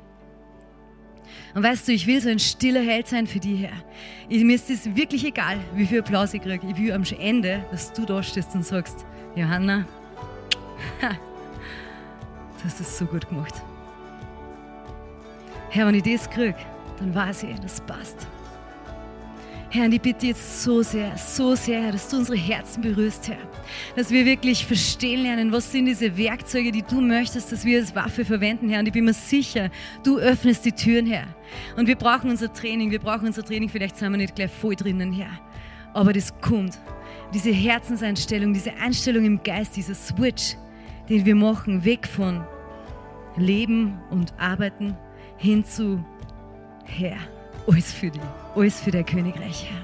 Und 1.56 1.64
weißt 1.64 1.88
du, 1.88 1.92
ich 1.92 2.08
will 2.08 2.22
so 2.22 2.30
ein 2.30 2.40
stiller 2.40 2.82
Held 2.82 3.08
sein 3.08 3.28
für 3.28 3.40
dich, 3.40 3.62
Herr. 3.62 3.84
Ich, 4.30 4.44
mir 4.44 4.56
ist 4.56 4.70
es 4.70 4.96
wirklich 4.96 5.26
egal, 5.26 5.60
wie 5.76 5.86
viel 5.86 6.00
Applaus 6.00 6.34
ich 6.34 6.42
kriege. 6.42 6.66
Ich 6.68 6.78
will 6.78 6.92
am 6.94 7.04
Ende, 7.20 7.66
dass 7.72 7.92
du 7.94 8.06
da 8.06 8.22
stehst 8.22 8.56
und 8.56 8.66
sagst, 8.66 9.06
Johanna, 9.36 9.86
du 11.02 12.64
hast 12.64 12.80
es 12.80 12.98
so 12.98 13.06
gut 13.06 13.28
gemacht. 13.28 13.56
Herr, 15.70 15.88
wenn 15.88 15.96
ich 15.96 16.04
das 16.04 16.30
kriege, 16.30 16.56
dann 17.00 17.14
weiß 17.14 17.44
ich, 17.44 17.60
das 17.60 17.82
passt. 17.82 18.28
Herr, 19.74 19.92
ich 19.92 20.02
bitte 20.02 20.28
jetzt 20.28 20.62
so 20.62 20.84
sehr, 20.84 21.18
so 21.18 21.56
sehr, 21.56 21.82
Herr, 21.82 21.94
dass 21.94 22.08
du 22.08 22.18
unsere 22.18 22.38
Herzen 22.38 22.84
berührst, 22.84 23.28
Herr. 23.28 23.40
Dass 23.96 24.12
wir 24.12 24.24
wirklich 24.24 24.68
verstehen 24.68 25.24
lernen, 25.24 25.52
was 25.52 25.72
sind 25.72 25.88
diese 25.88 26.16
Werkzeuge, 26.16 26.72
die 26.72 26.84
du 26.84 27.02
möchtest, 27.02 27.52
dass 27.52 27.66
wir 27.66 27.80
als 27.80 27.96
Waffe 27.96 28.24
verwenden, 28.24 28.70
Herr. 28.70 28.82
Und 28.82 28.86
ich 28.86 28.94
bin 28.94 29.06
mir 29.06 29.16
sicher, 29.16 29.72
du 30.04 30.20
öffnest 30.20 30.64
die 30.64 30.74
Türen, 30.74 31.08
Herr. 31.08 31.26
Und 31.76 31.88
wir 31.88 31.96
brauchen 31.96 32.30
unser 32.30 32.54
Training, 32.54 32.92
wir 32.92 33.00
brauchen 33.00 33.26
unser 33.26 33.44
Training, 33.44 33.68
vielleicht 33.68 33.98
sind 33.98 34.12
wir 34.12 34.18
nicht 34.18 34.36
gleich 34.36 34.52
voll 34.52 34.76
drinnen, 34.76 35.12
Herr. 35.12 35.40
Aber 35.96 36.14
das 36.14 36.40
kommt. 36.40 36.78
Diese 37.34 37.50
Herzenseinstellung, 37.50 38.54
diese 38.54 38.76
Einstellung 38.76 39.26
im 39.26 39.42
Geist, 39.42 39.76
dieser 39.76 39.96
Switch, 39.96 40.56
den 41.10 41.26
wir 41.26 41.34
machen, 41.34 41.84
weg 41.84 42.08
von 42.08 42.44
Leben 43.38 44.00
und 44.12 44.36
Arbeiten 44.38 44.96
hin 45.38 45.66
zu 45.66 46.06
Herr, 46.86 47.18
alles 47.66 47.92
für 47.92 48.12
dich 48.12 48.22
alles 48.56 48.80
für 48.80 48.92
dein 48.92 49.06
Königreich, 49.06 49.70
Herr. 49.70 49.84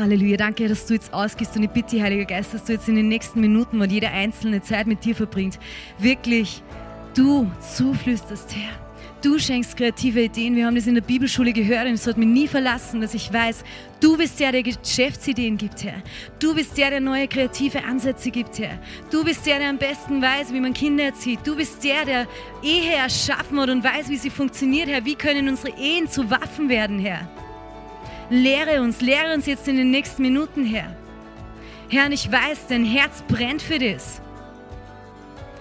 Halleluja, 0.00 0.36
danke, 0.36 0.68
dass 0.68 0.86
du 0.86 0.94
jetzt 0.94 1.12
ausgehst. 1.12 1.56
Und 1.56 1.62
ich 1.62 1.70
bitte, 1.70 2.02
Heiliger 2.02 2.26
Geist, 2.26 2.52
dass 2.52 2.64
du 2.64 2.72
jetzt 2.74 2.88
in 2.88 2.96
den 2.96 3.08
nächsten 3.08 3.40
Minuten, 3.40 3.80
wenn 3.80 3.90
jeder 3.90 4.10
einzelne 4.10 4.62
Zeit 4.62 4.86
mit 4.86 5.04
dir 5.04 5.14
verbringt, 5.14 5.58
wirklich 5.98 6.62
du 7.14 7.50
zuflüsterst, 7.60 8.54
Herr 8.54 8.85
Du 9.22 9.38
schenkst 9.38 9.76
kreative 9.76 10.20
Ideen. 10.24 10.54
Wir 10.54 10.66
haben 10.66 10.74
das 10.74 10.86
in 10.86 10.94
der 10.94 11.00
Bibelschule 11.00 11.52
gehört 11.52 11.86
und 11.86 11.94
es 11.94 12.06
hat 12.06 12.18
mich 12.18 12.28
nie 12.28 12.46
verlassen, 12.46 13.00
dass 13.00 13.14
ich 13.14 13.32
weiß, 13.32 13.64
du 13.98 14.16
bist 14.16 14.38
der, 14.38 14.52
der 14.52 14.62
Geschäftsideen 14.62 15.56
gibt, 15.56 15.82
Herr. 15.84 16.02
Du 16.38 16.54
bist 16.54 16.76
der, 16.76 16.90
der 16.90 17.00
neue 17.00 17.26
kreative 17.26 17.82
Ansätze 17.82 18.30
gibt, 18.30 18.58
Herr. 18.58 18.78
Du 19.10 19.24
bist 19.24 19.46
der, 19.46 19.58
der 19.58 19.70
am 19.70 19.78
besten 19.78 20.20
weiß, 20.20 20.52
wie 20.52 20.60
man 20.60 20.74
Kinder 20.74 21.04
erzieht. 21.04 21.40
Du 21.44 21.56
bist 21.56 21.82
der, 21.82 22.04
der 22.04 22.26
Ehe 22.62 22.92
erschaffen 22.92 23.58
hat 23.58 23.70
und 23.70 23.82
weiß, 23.82 24.10
wie 24.10 24.18
sie 24.18 24.30
funktioniert, 24.30 24.88
Herr. 24.88 25.04
Wie 25.04 25.14
können 25.14 25.48
unsere 25.48 25.76
Ehen 25.78 26.08
zu 26.08 26.30
Waffen 26.30 26.68
werden, 26.68 26.98
Herr? 26.98 27.26
Lehre 28.28 28.82
uns, 28.82 29.00
lehre 29.00 29.32
uns 29.34 29.46
jetzt 29.46 29.66
in 29.66 29.76
den 29.76 29.90
nächsten 29.90 30.20
Minuten, 30.22 30.66
Herr. 30.66 30.94
Herr, 31.88 32.06
und 32.06 32.12
ich 32.12 32.30
weiß, 32.30 32.66
dein 32.68 32.84
Herz 32.84 33.22
brennt 33.28 33.62
für 33.62 33.78
das. 33.78 34.20